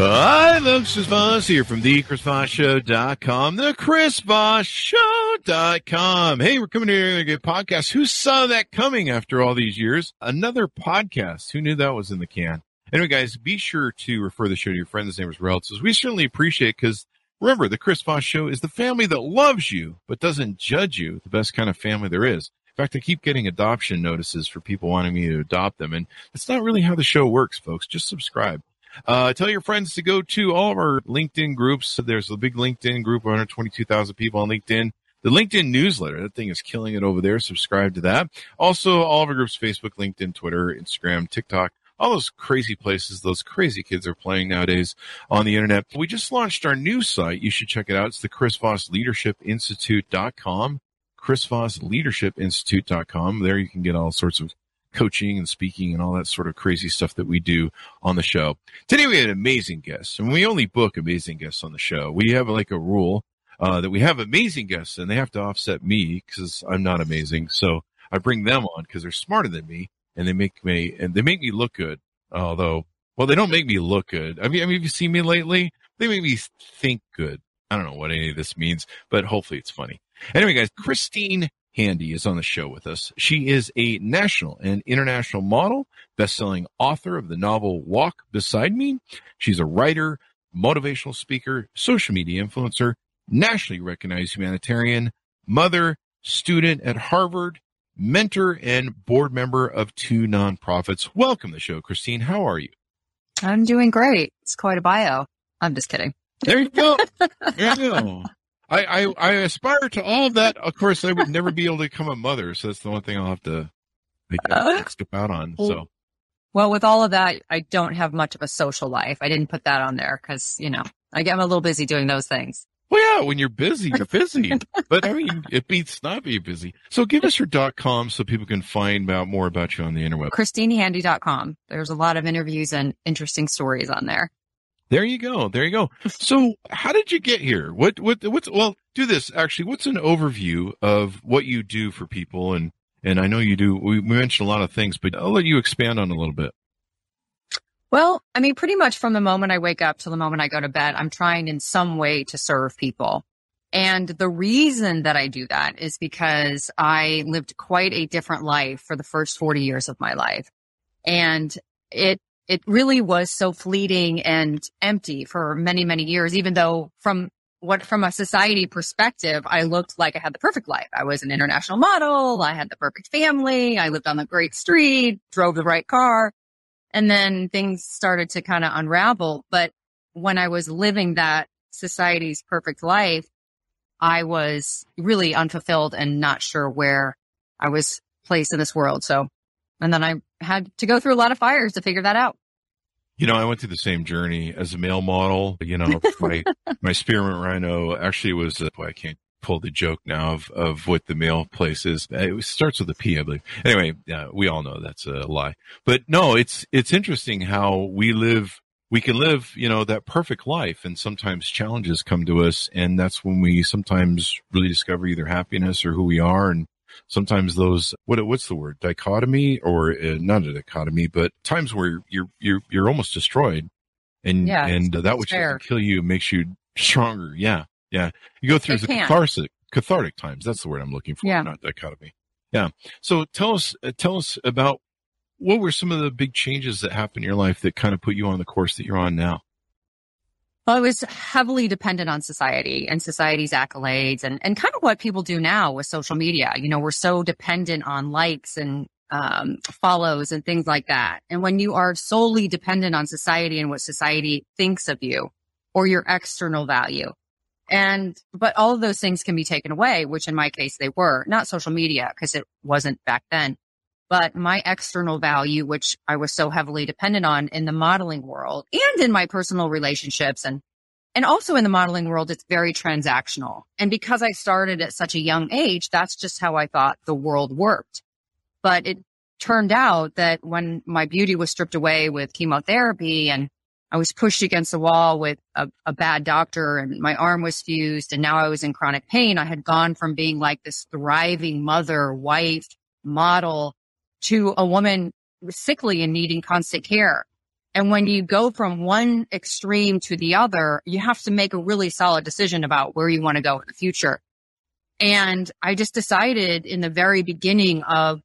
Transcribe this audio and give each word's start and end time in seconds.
Hi, 0.00 0.60
folks. 0.60 0.94
Chris 0.94 1.06
Voss 1.06 1.48
here 1.48 1.64
from 1.64 1.80
the 1.80 2.04
ChrisVossShow.com, 2.04 3.56
the 3.56 3.74
ChrisVossShow.com. 3.74 6.38
Hey, 6.38 6.60
we're 6.60 6.68
coming 6.68 6.88
here 6.88 7.16
to 7.16 7.24
get 7.24 7.42
podcast. 7.42 7.90
Who 7.90 8.06
saw 8.06 8.46
that 8.46 8.70
coming 8.70 9.10
after 9.10 9.42
all 9.42 9.56
these 9.56 9.76
years? 9.76 10.14
Another 10.20 10.68
podcast. 10.68 11.50
Who 11.50 11.60
knew 11.60 11.74
that 11.74 11.94
was 11.94 12.12
in 12.12 12.20
the 12.20 12.28
can? 12.28 12.62
Anyway, 12.92 13.08
guys, 13.08 13.36
be 13.36 13.58
sure 13.58 13.90
to 13.90 14.22
refer 14.22 14.46
the 14.46 14.54
show 14.54 14.70
to 14.70 14.76
your 14.76 14.86
friends, 14.86 15.18
neighbors, 15.18 15.40
relatives. 15.40 15.82
We 15.82 15.92
certainly 15.92 16.24
appreciate 16.24 16.76
because 16.76 17.04
remember, 17.40 17.68
the 17.68 17.76
Chris 17.76 18.00
Voss 18.02 18.22
Show 18.22 18.46
is 18.46 18.60
the 18.60 18.68
family 18.68 19.06
that 19.06 19.20
loves 19.20 19.72
you 19.72 19.96
but 20.06 20.20
doesn't 20.20 20.58
judge 20.58 20.98
you. 20.98 21.20
The 21.24 21.28
best 21.28 21.54
kind 21.54 21.68
of 21.68 21.76
family 21.76 22.08
there 22.08 22.24
is. 22.24 22.52
In 22.68 22.74
fact, 22.76 22.94
I 22.94 23.00
keep 23.00 23.20
getting 23.20 23.48
adoption 23.48 24.00
notices 24.00 24.46
for 24.46 24.60
people 24.60 24.90
wanting 24.90 25.14
me 25.14 25.28
to 25.28 25.40
adopt 25.40 25.78
them, 25.78 25.92
and 25.92 26.06
that's 26.32 26.48
not 26.48 26.62
really 26.62 26.82
how 26.82 26.94
the 26.94 27.02
show 27.02 27.26
works, 27.26 27.58
folks. 27.58 27.88
Just 27.88 28.06
subscribe. 28.06 28.62
Uh, 29.06 29.32
tell 29.32 29.50
your 29.50 29.60
friends 29.60 29.94
to 29.94 30.02
go 30.02 30.22
to 30.22 30.54
all 30.54 30.72
of 30.72 30.78
our 30.78 31.00
LinkedIn 31.02 31.54
groups. 31.54 31.98
There's 32.02 32.30
a 32.30 32.36
big 32.36 32.54
LinkedIn 32.54 33.02
group, 33.02 33.24
122,000 33.24 34.14
people 34.14 34.40
on 34.40 34.48
LinkedIn. 34.48 34.92
The 35.22 35.30
LinkedIn 35.30 35.70
newsletter, 35.70 36.22
that 36.22 36.34
thing 36.34 36.48
is 36.48 36.62
killing 36.62 36.94
it 36.94 37.02
over 37.02 37.20
there. 37.20 37.40
Subscribe 37.40 37.94
to 37.94 38.00
that. 38.02 38.28
Also, 38.58 39.02
all 39.02 39.22
of 39.22 39.28
our 39.28 39.34
groups, 39.34 39.56
Facebook, 39.56 39.94
LinkedIn, 39.98 40.34
Twitter, 40.34 40.66
Instagram, 40.66 41.28
TikTok, 41.28 41.72
all 41.98 42.10
those 42.10 42.30
crazy 42.30 42.76
places 42.76 43.20
those 43.20 43.42
crazy 43.42 43.82
kids 43.82 44.06
are 44.06 44.14
playing 44.14 44.48
nowadays 44.48 44.94
on 45.30 45.44
the 45.44 45.56
internet. 45.56 45.86
We 45.96 46.06
just 46.06 46.30
launched 46.30 46.64
our 46.64 46.76
new 46.76 47.02
site. 47.02 47.42
You 47.42 47.50
should 47.50 47.68
check 47.68 47.86
it 47.88 47.96
out. 47.96 48.08
It's 48.08 48.22
the 48.22 48.28
Chris 48.28 48.56
Voss 48.56 48.88
Leadership 48.90 49.36
Institute.com. 49.44 50.80
Chris 51.16 51.44
Voss 51.44 51.82
Leadership 51.82 52.38
Institute.com. 52.38 53.40
There 53.42 53.58
you 53.58 53.68
can 53.68 53.82
get 53.82 53.96
all 53.96 54.12
sorts 54.12 54.40
of 54.40 54.54
coaching 54.92 55.38
and 55.38 55.48
speaking 55.48 55.92
and 55.92 56.02
all 56.02 56.12
that 56.12 56.26
sort 56.26 56.48
of 56.48 56.54
crazy 56.54 56.88
stuff 56.88 57.14
that 57.14 57.26
we 57.26 57.40
do 57.40 57.70
on 58.02 58.16
the 58.16 58.22
show. 58.22 58.56
Today 58.86 59.06
we 59.06 59.18
had 59.18 59.30
amazing 59.30 59.80
guests 59.80 60.18
and 60.18 60.32
we 60.32 60.46
only 60.46 60.66
book 60.66 60.96
amazing 60.96 61.38
guests 61.38 61.62
on 61.62 61.72
the 61.72 61.78
show. 61.78 62.10
We 62.10 62.32
have 62.32 62.48
like 62.48 62.70
a 62.70 62.78
rule, 62.78 63.24
uh, 63.60 63.80
that 63.80 63.90
we 63.90 64.00
have 64.00 64.18
amazing 64.18 64.66
guests 64.66 64.98
and 64.98 65.10
they 65.10 65.16
have 65.16 65.30
to 65.32 65.40
offset 65.40 65.82
me 65.82 66.22
because 66.26 66.62
I'm 66.68 66.82
not 66.82 67.00
amazing. 67.00 67.48
So 67.48 67.82
I 68.10 68.18
bring 68.18 68.44
them 68.44 68.64
on 68.66 68.84
because 68.84 69.02
they're 69.02 69.12
smarter 69.12 69.48
than 69.48 69.66
me 69.66 69.90
and 70.16 70.26
they 70.26 70.32
make 70.32 70.64
me, 70.64 70.94
and 70.98 71.14
they 71.14 71.22
make 71.22 71.40
me 71.40 71.50
look 71.52 71.74
good. 71.74 72.00
Although, 72.32 72.86
well, 73.16 73.26
they 73.26 73.34
don't 73.34 73.50
make 73.50 73.66
me 73.66 73.78
look 73.78 74.08
good. 74.08 74.38
I 74.40 74.48
mean, 74.48 74.62
I 74.62 74.66
mean, 74.66 74.74
have 74.74 74.82
you 74.82 74.88
seen 74.88 75.12
me 75.12 75.22
lately? 75.22 75.72
They 75.98 76.08
make 76.08 76.22
me 76.22 76.38
think 76.60 77.02
good. 77.16 77.40
I 77.70 77.76
don't 77.76 77.84
know 77.84 77.94
what 77.94 78.10
any 78.10 78.30
of 78.30 78.36
this 78.36 78.56
means, 78.56 78.86
but 79.10 79.24
hopefully 79.24 79.58
it's 79.58 79.70
funny. 79.70 80.00
Anyway, 80.34 80.54
guys, 80.54 80.70
Christine 80.76 81.48
Handy 81.76 82.12
is 82.12 82.26
on 82.26 82.36
the 82.36 82.42
show 82.42 82.68
with 82.68 82.86
us. 82.86 83.12
She 83.16 83.48
is 83.48 83.72
a 83.76 83.98
national 83.98 84.58
and 84.62 84.82
international 84.86 85.42
model, 85.42 85.86
best-selling 86.16 86.66
author 86.78 87.16
of 87.16 87.28
the 87.28 87.36
novel 87.36 87.82
Walk 87.82 88.22
Beside 88.32 88.74
Me. 88.74 88.98
She's 89.36 89.60
a 89.60 89.64
writer, 89.64 90.18
motivational 90.56 91.14
speaker, 91.14 91.68
social 91.74 92.14
media 92.14 92.44
influencer, 92.44 92.94
nationally 93.28 93.80
recognized 93.80 94.34
humanitarian, 94.34 95.12
mother, 95.46 95.96
student 96.22 96.82
at 96.82 96.96
Harvard, 96.96 97.60
mentor, 97.96 98.58
and 98.62 99.04
board 99.04 99.32
member 99.32 99.66
of 99.66 99.94
two 99.94 100.26
nonprofits. 100.26 101.10
Welcome 101.14 101.50
to 101.50 101.56
the 101.56 101.60
show, 101.60 101.80
Christine. 101.80 102.22
How 102.22 102.46
are 102.46 102.58
you? 102.58 102.70
I'm 103.42 103.64
doing 103.64 103.90
great. 103.90 104.32
It's 104.42 104.56
quite 104.56 104.78
a 104.78 104.80
bio. 104.80 105.26
I'm 105.60 105.74
just 105.74 105.88
kidding. 105.88 106.14
There 106.44 106.60
you 106.60 106.70
go. 106.70 106.96
there 107.56 107.74
you 107.78 107.90
go. 107.90 108.24
I, 108.68 108.84
I, 108.84 109.14
I 109.16 109.32
aspire 109.32 109.88
to 109.90 110.02
all 110.02 110.26
of 110.26 110.34
that. 110.34 110.56
Of 110.58 110.74
course, 110.74 111.04
I 111.04 111.12
would 111.12 111.28
never 111.28 111.50
be 111.50 111.64
able 111.64 111.78
to 111.78 111.84
become 111.84 112.08
a 112.08 112.16
mother, 112.16 112.54
so 112.54 112.68
that's 112.68 112.80
the 112.80 112.90
one 112.90 113.02
thing 113.02 113.16
I'll 113.16 113.26
have 113.26 113.42
to 113.42 113.70
like, 114.30 114.40
uh, 114.50 114.84
skip 114.84 115.14
out 115.14 115.30
on. 115.30 115.54
So, 115.56 115.88
well, 116.52 116.70
with 116.70 116.84
all 116.84 117.04
of 117.04 117.12
that, 117.12 117.42
I 117.48 117.60
don't 117.60 117.94
have 117.94 118.12
much 118.12 118.34
of 118.34 118.42
a 118.42 118.48
social 118.48 118.88
life. 118.88 119.18
I 119.20 119.28
didn't 119.28 119.48
put 119.48 119.64
that 119.64 119.80
on 119.80 119.96
there 119.96 120.20
because 120.22 120.56
you 120.58 120.70
know 120.70 120.82
I 121.12 121.22
get 121.22 121.34
I'm 121.34 121.40
a 121.40 121.46
little 121.46 121.60
busy 121.60 121.86
doing 121.86 122.06
those 122.06 122.26
things. 122.26 122.66
Well, 122.90 123.20
yeah, 123.20 123.26
when 123.26 123.38
you're 123.38 123.50
busy, 123.50 123.90
you're 123.94 124.06
busy. 124.06 124.52
but 124.88 125.04
I 125.04 125.12
mean, 125.12 125.44
it 125.50 125.68
beats 125.68 126.02
not 126.02 126.22
being 126.22 126.42
busy. 126.42 126.74
So 126.90 127.04
give 127.04 127.24
us 127.24 127.38
your 127.38 127.46
dot 127.46 127.76
com 127.76 128.10
so 128.10 128.24
people 128.24 128.46
can 128.46 128.62
find 128.62 129.10
out 129.10 129.28
more 129.28 129.46
about 129.46 129.76
you 129.76 129.84
on 129.84 129.94
the 129.94 130.08
interweb. 130.08 130.30
ChristineHandy.com. 130.30 131.56
There's 131.68 131.90
a 131.90 131.94
lot 131.94 132.16
of 132.16 132.26
interviews 132.26 132.72
and 132.72 132.94
interesting 133.04 133.48
stories 133.48 133.90
on 133.90 134.06
there. 134.06 134.30
There 134.90 135.04
you 135.04 135.18
go. 135.18 135.48
There 135.48 135.64
you 135.64 135.70
go. 135.70 135.90
So 136.06 136.54
how 136.70 136.92
did 136.92 137.12
you 137.12 137.20
get 137.20 137.40
here? 137.40 137.72
What, 137.72 138.00
what, 138.00 138.24
what's, 138.24 138.50
well, 138.50 138.76
do 138.94 139.06
this 139.06 139.30
actually. 139.34 139.66
What's 139.66 139.86
an 139.86 139.96
overview 139.96 140.72
of 140.80 141.16
what 141.22 141.44
you 141.44 141.62
do 141.62 141.90
for 141.90 142.06
people? 142.06 142.54
And, 142.54 142.72
and 143.02 143.20
I 143.20 143.26
know 143.26 143.38
you 143.38 143.56
do, 143.56 143.76
we 143.76 144.00
mentioned 144.00 144.46
a 144.46 144.50
lot 144.50 144.62
of 144.62 144.72
things, 144.72 144.96
but 144.98 145.14
I'll 145.14 145.32
let 145.32 145.44
you 145.44 145.58
expand 145.58 146.00
on 146.00 146.10
a 146.10 146.14
little 146.14 146.34
bit. 146.34 146.52
Well, 147.90 148.22
I 148.34 148.40
mean, 148.40 148.54
pretty 148.54 148.76
much 148.76 148.98
from 148.98 149.14
the 149.14 149.20
moment 149.20 149.52
I 149.52 149.58
wake 149.58 149.80
up 149.80 149.98
to 149.98 150.10
the 150.10 150.16
moment 150.16 150.42
I 150.42 150.48
go 150.48 150.60
to 150.60 150.68
bed, 150.68 150.94
I'm 150.94 151.10
trying 151.10 151.48
in 151.48 151.60
some 151.60 151.96
way 151.96 152.24
to 152.24 152.38
serve 152.38 152.76
people. 152.76 153.24
And 153.72 154.08
the 154.08 154.28
reason 154.28 155.02
that 155.02 155.16
I 155.16 155.28
do 155.28 155.46
that 155.48 155.78
is 155.78 155.98
because 155.98 156.70
I 156.78 157.24
lived 157.26 157.56
quite 157.56 157.92
a 157.92 158.06
different 158.06 158.42
life 158.42 158.80
for 158.80 158.96
the 158.96 159.04
first 159.04 159.38
40 159.38 159.62
years 159.62 159.88
of 159.88 160.00
my 160.00 160.14
life. 160.14 160.50
And 161.06 161.54
it, 161.90 162.20
it 162.48 162.62
really 162.66 163.00
was 163.02 163.30
so 163.30 163.52
fleeting 163.52 164.22
and 164.22 164.62
empty 164.80 165.24
for 165.24 165.54
many, 165.54 165.84
many 165.84 166.04
years, 166.04 166.34
even 166.34 166.54
though 166.54 166.90
from 167.00 167.28
what, 167.60 167.82
from 167.82 168.04
a 168.04 168.12
society 168.12 168.66
perspective, 168.66 169.42
I 169.46 169.64
looked 169.64 169.98
like 169.98 170.16
I 170.16 170.20
had 170.20 170.32
the 170.32 170.38
perfect 170.38 170.66
life. 170.66 170.88
I 170.94 171.04
was 171.04 171.22
an 171.22 171.30
international 171.30 171.76
model. 171.76 172.40
I 172.40 172.54
had 172.54 172.70
the 172.70 172.76
perfect 172.76 173.08
family. 173.08 173.78
I 173.78 173.90
lived 173.90 174.06
on 174.06 174.16
the 174.16 174.24
great 174.24 174.54
street, 174.54 175.20
drove 175.30 175.56
the 175.56 175.62
right 175.62 175.86
car. 175.86 176.32
And 176.92 177.10
then 177.10 177.50
things 177.50 177.84
started 177.84 178.30
to 178.30 178.42
kind 178.42 178.64
of 178.64 178.72
unravel. 178.74 179.44
But 179.50 179.72
when 180.14 180.38
I 180.38 180.48
was 180.48 180.70
living 180.70 181.14
that 181.14 181.48
society's 181.70 182.42
perfect 182.48 182.82
life, 182.82 183.26
I 184.00 184.22
was 184.22 184.84
really 184.96 185.34
unfulfilled 185.34 185.94
and 185.94 186.20
not 186.20 186.40
sure 186.40 186.70
where 186.70 187.16
I 187.60 187.68
was 187.68 188.00
placed 188.24 188.52
in 188.52 188.58
this 188.58 188.74
world. 188.74 189.04
So, 189.04 189.28
and 189.80 189.92
then 189.92 190.04
I 190.04 190.14
had 190.40 190.70
to 190.78 190.86
go 190.86 191.00
through 191.00 191.14
a 191.14 191.16
lot 191.16 191.32
of 191.32 191.38
fires 191.38 191.74
to 191.74 191.82
figure 191.82 192.02
that 192.02 192.16
out. 192.16 192.36
You 193.16 193.26
know, 193.26 193.34
I 193.34 193.44
went 193.44 193.60
through 193.60 193.70
the 193.70 193.76
same 193.76 194.04
journey 194.04 194.54
as 194.56 194.74
a 194.74 194.78
male 194.78 195.02
model. 195.02 195.56
You 195.60 195.78
know, 195.78 196.00
my 196.20 196.44
my 196.80 196.92
spearmint 196.92 197.42
rhino 197.42 197.96
actually 197.96 198.34
was. 198.34 198.60
Uh, 198.60 198.68
boy, 198.76 198.86
I 198.86 198.92
can't 198.92 199.18
pull 199.42 199.60
the 199.60 199.70
joke 199.70 200.00
now 200.04 200.34
of, 200.34 200.50
of 200.50 200.86
what 200.86 201.06
the 201.06 201.14
male 201.14 201.46
place 201.46 201.86
is. 201.86 202.06
It 202.10 202.44
starts 202.44 202.80
with 202.80 202.90
a 202.90 202.94
P, 202.94 203.18
I 203.18 203.22
believe. 203.22 203.42
Anyway, 203.64 203.94
uh, 204.12 204.28
we 204.32 204.48
all 204.48 204.62
know 204.62 204.80
that's 204.80 205.06
a 205.06 205.26
lie. 205.26 205.54
But 205.84 206.02
no, 206.08 206.36
it's 206.36 206.66
it's 206.72 206.92
interesting 206.92 207.42
how 207.42 207.76
we 207.76 208.12
live. 208.12 208.60
We 208.90 209.00
can 209.02 209.16
live, 209.16 209.52
you 209.54 209.68
know, 209.68 209.84
that 209.84 210.06
perfect 210.06 210.46
life, 210.46 210.84
and 210.84 210.98
sometimes 210.98 211.46
challenges 211.48 212.02
come 212.02 212.24
to 212.24 212.44
us, 212.44 212.70
and 212.72 212.98
that's 212.98 213.22
when 213.22 213.40
we 213.40 213.62
sometimes 213.62 214.40
really 214.50 214.68
discover 214.68 215.06
either 215.06 215.26
happiness 215.26 215.84
or 215.84 215.92
who 215.92 216.04
we 216.04 216.20
are, 216.20 216.50
and 216.50 216.66
sometimes 217.06 217.54
those 217.54 217.94
what 218.04 218.24
what's 218.26 218.48
the 218.48 218.54
word 218.54 218.78
dichotomy 218.80 219.58
or 219.60 219.92
uh, 219.92 220.16
not 220.20 220.42
a 220.42 220.52
dichotomy, 220.52 221.06
but 221.06 221.32
times 221.44 221.74
where 221.74 222.00
you're 222.08 222.28
you're 222.40 222.60
you're 222.70 222.88
almost 222.88 223.14
destroyed, 223.14 223.68
and 224.24 224.48
yeah, 224.48 224.66
and 224.66 224.92
that 224.92 225.18
which 225.18 225.30
can 225.30 225.58
kill 225.60 225.80
you 225.80 226.02
makes 226.02 226.32
you 226.32 226.56
stronger. 226.76 227.34
Yeah, 227.36 227.64
yeah. 227.90 228.10
You 228.40 228.50
go 228.50 228.58
through 228.58 228.76
it 228.76 228.80
the 228.82 228.86
can. 228.88 229.00
catharsis, 229.02 229.46
cathartic 229.72 230.16
times. 230.16 230.44
That's 230.44 230.62
the 230.62 230.68
word 230.68 230.82
I'm 230.82 230.92
looking 230.92 231.14
for. 231.14 231.26
Yeah. 231.26 231.42
Not 231.42 231.60
dichotomy. 231.60 232.14
Yeah. 232.52 232.68
So 233.00 233.24
tell 233.26 233.54
us, 233.54 233.74
uh, 233.82 233.92
tell 233.96 234.16
us 234.16 234.38
about 234.44 234.80
what 235.38 235.60
were 235.60 235.72
some 235.72 235.92
of 235.92 236.00
the 236.00 236.10
big 236.10 236.34
changes 236.34 236.80
that 236.80 236.92
happened 236.92 237.24
in 237.24 237.28
your 237.28 237.36
life 237.36 237.60
that 237.60 237.76
kind 237.76 237.94
of 237.94 238.00
put 238.00 238.16
you 238.16 238.26
on 238.26 238.38
the 238.38 238.44
course 238.44 238.76
that 238.76 238.86
you're 238.86 238.96
on 238.96 239.16
now? 239.16 239.42
Well, 240.68 240.76
I 240.76 240.80
was 240.80 241.00
heavily 241.00 241.66
dependent 241.66 242.10
on 242.10 242.20
society 242.20 242.88
and 242.88 243.02
society's 243.02 243.52
accolades 243.52 244.22
and, 244.22 244.38
and 244.42 244.54
kind 244.54 244.74
of 244.74 244.82
what 244.82 244.98
people 244.98 245.22
do 245.22 245.40
now 245.40 245.72
with 245.72 245.86
social 245.86 246.14
media. 246.14 246.52
You 246.56 246.68
know, 246.68 246.78
we're 246.78 246.90
so 246.90 247.22
dependent 247.22 247.86
on 247.86 248.10
likes 248.10 248.58
and 248.58 248.86
um, 249.10 249.56
follows 249.80 250.30
and 250.30 250.44
things 250.44 250.66
like 250.66 250.88
that. 250.88 251.20
And 251.30 251.42
when 251.42 251.58
you 251.58 251.72
are 251.72 251.94
solely 251.94 252.48
dependent 252.48 252.94
on 252.94 253.06
society 253.06 253.60
and 253.60 253.70
what 253.70 253.80
society 253.80 254.44
thinks 254.58 254.88
of 254.88 254.98
you 255.00 255.30
or 255.72 255.86
your 255.86 256.04
external 256.06 256.66
value, 256.66 257.12
and, 257.70 258.14
but 258.34 258.54
all 258.58 258.74
of 258.74 258.82
those 258.82 259.00
things 259.00 259.22
can 259.22 259.36
be 259.36 259.44
taken 259.44 259.72
away, 259.72 260.04
which 260.04 260.28
in 260.28 260.34
my 260.34 260.50
case 260.50 260.76
they 260.76 260.90
were 260.94 261.24
not 261.26 261.48
social 261.48 261.72
media 261.72 262.12
because 262.14 262.34
it 262.34 262.44
wasn't 262.62 263.02
back 263.06 263.22
then. 263.30 263.56
But 264.08 264.34
my 264.34 264.62
external 264.64 265.18
value, 265.18 265.66
which 265.66 265.96
I 266.06 266.16
was 266.16 266.32
so 266.32 266.50
heavily 266.50 266.86
dependent 266.86 267.26
on 267.26 267.48
in 267.48 267.64
the 267.64 267.72
modeling 267.72 268.22
world 268.22 268.66
and 268.72 269.04
in 269.04 269.12
my 269.12 269.26
personal 269.26 269.68
relationships 269.68 270.44
and 270.44 270.62
and 271.14 271.24
also 271.24 271.56
in 271.56 271.64
the 271.64 271.70
modeling 271.70 272.08
world, 272.08 272.30
it's 272.30 272.44
very 272.48 272.72
transactional. 272.72 273.62
And 273.78 273.90
because 273.90 274.22
I 274.22 274.30
started 274.30 274.80
at 274.80 274.92
such 274.92 275.16
a 275.16 275.20
young 275.20 275.52
age, 275.52 275.90
that's 275.90 276.14
just 276.14 276.40
how 276.40 276.54
I 276.54 276.68
thought 276.68 276.98
the 277.06 277.14
world 277.14 277.56
worked. 277.56 278.02
But 278.62 278.86
it 278.86 278.98
turned 279.40 279.72
out 279.72 280.14
that 280.16 280.44
when 280.44 280.82
my 280.86 281.06
beauty 281.06 281.34
was 281.34 281.50
stripped 281.50 281.74
away 281.74 282.08
with 282.08 282.32
chemotherapy 282.32 283.30
and 283.30 283.48
I 283.90 283.96
was 283.96 284.12
pushed 284.12 284.42
against 284.42 284.70
the 284.70 284.78
wall 284.78 285.18
with 285.18 285.38
a, 285.56 285.68
a, 285.86 285.92
bad 285.92 286.22
doctor 286.22 286.78
and 286.78 287.00
my 287.00 287.14
arm 287.14 287.40
was 287.40 287.62
fused 287.62 288.12
and 288.12 288.20
now 288.20 288.36
I 288.36 288.48
was 288.48 288.62
in 288.62 288.74
chronic 288.74 289.08
pain. 289.08 289.38
I 289.38 289.44
had 289.44 289.64
gone 289.64 289.94
from 289.94 290.14
being 290.14 290.38
like 290.38 290.62
this 290.62 290.86
thriving 290.92 291.64
mother, 291.64 292.12
wife, 292.12 292.68
model 293.02 293.74
to 294.22 294.54
a 294.56 294.66
woman 294.66 295.12
sickly 295.50 296.02
and 296.02 296.12
needing 296.12 296.42
constant 296.42 296.84
care. 296.84 297.24
And 297.74 297.90
when 297.90 298.06
you 298.06 298.22
go 298.22 298.50
from 298.50 298.84
one 298.84 299.26
extreme 299.32 300.00
to 300.00 300.16
the 300.16 300.34
other, 300.34 300.82
you 300.84 300.98
have 300.98 301.20
to 301.22 301.30
make 301.30 301.54
a 301.54 301.58
really 301.58 301.90
solid 301.90 302.24
decision 302.24 302.64
about 302.64 302.96
where 302.96 303.08
you 303.08 303.22
want 303.22 303.36
to 303.36 303.42
go 303.42 303.58
in 303.58 303.64
the 303.68 303.74
future. 303.74 304.20
And 305.00 305.50
I 305.62 305.74
just 305.74 305.94
decided 305.94 306.66
in 306.66 306.80
the 306.80 306.90
very 306.90 307.22
beginning 307.22 307.82
of 307.84 308.20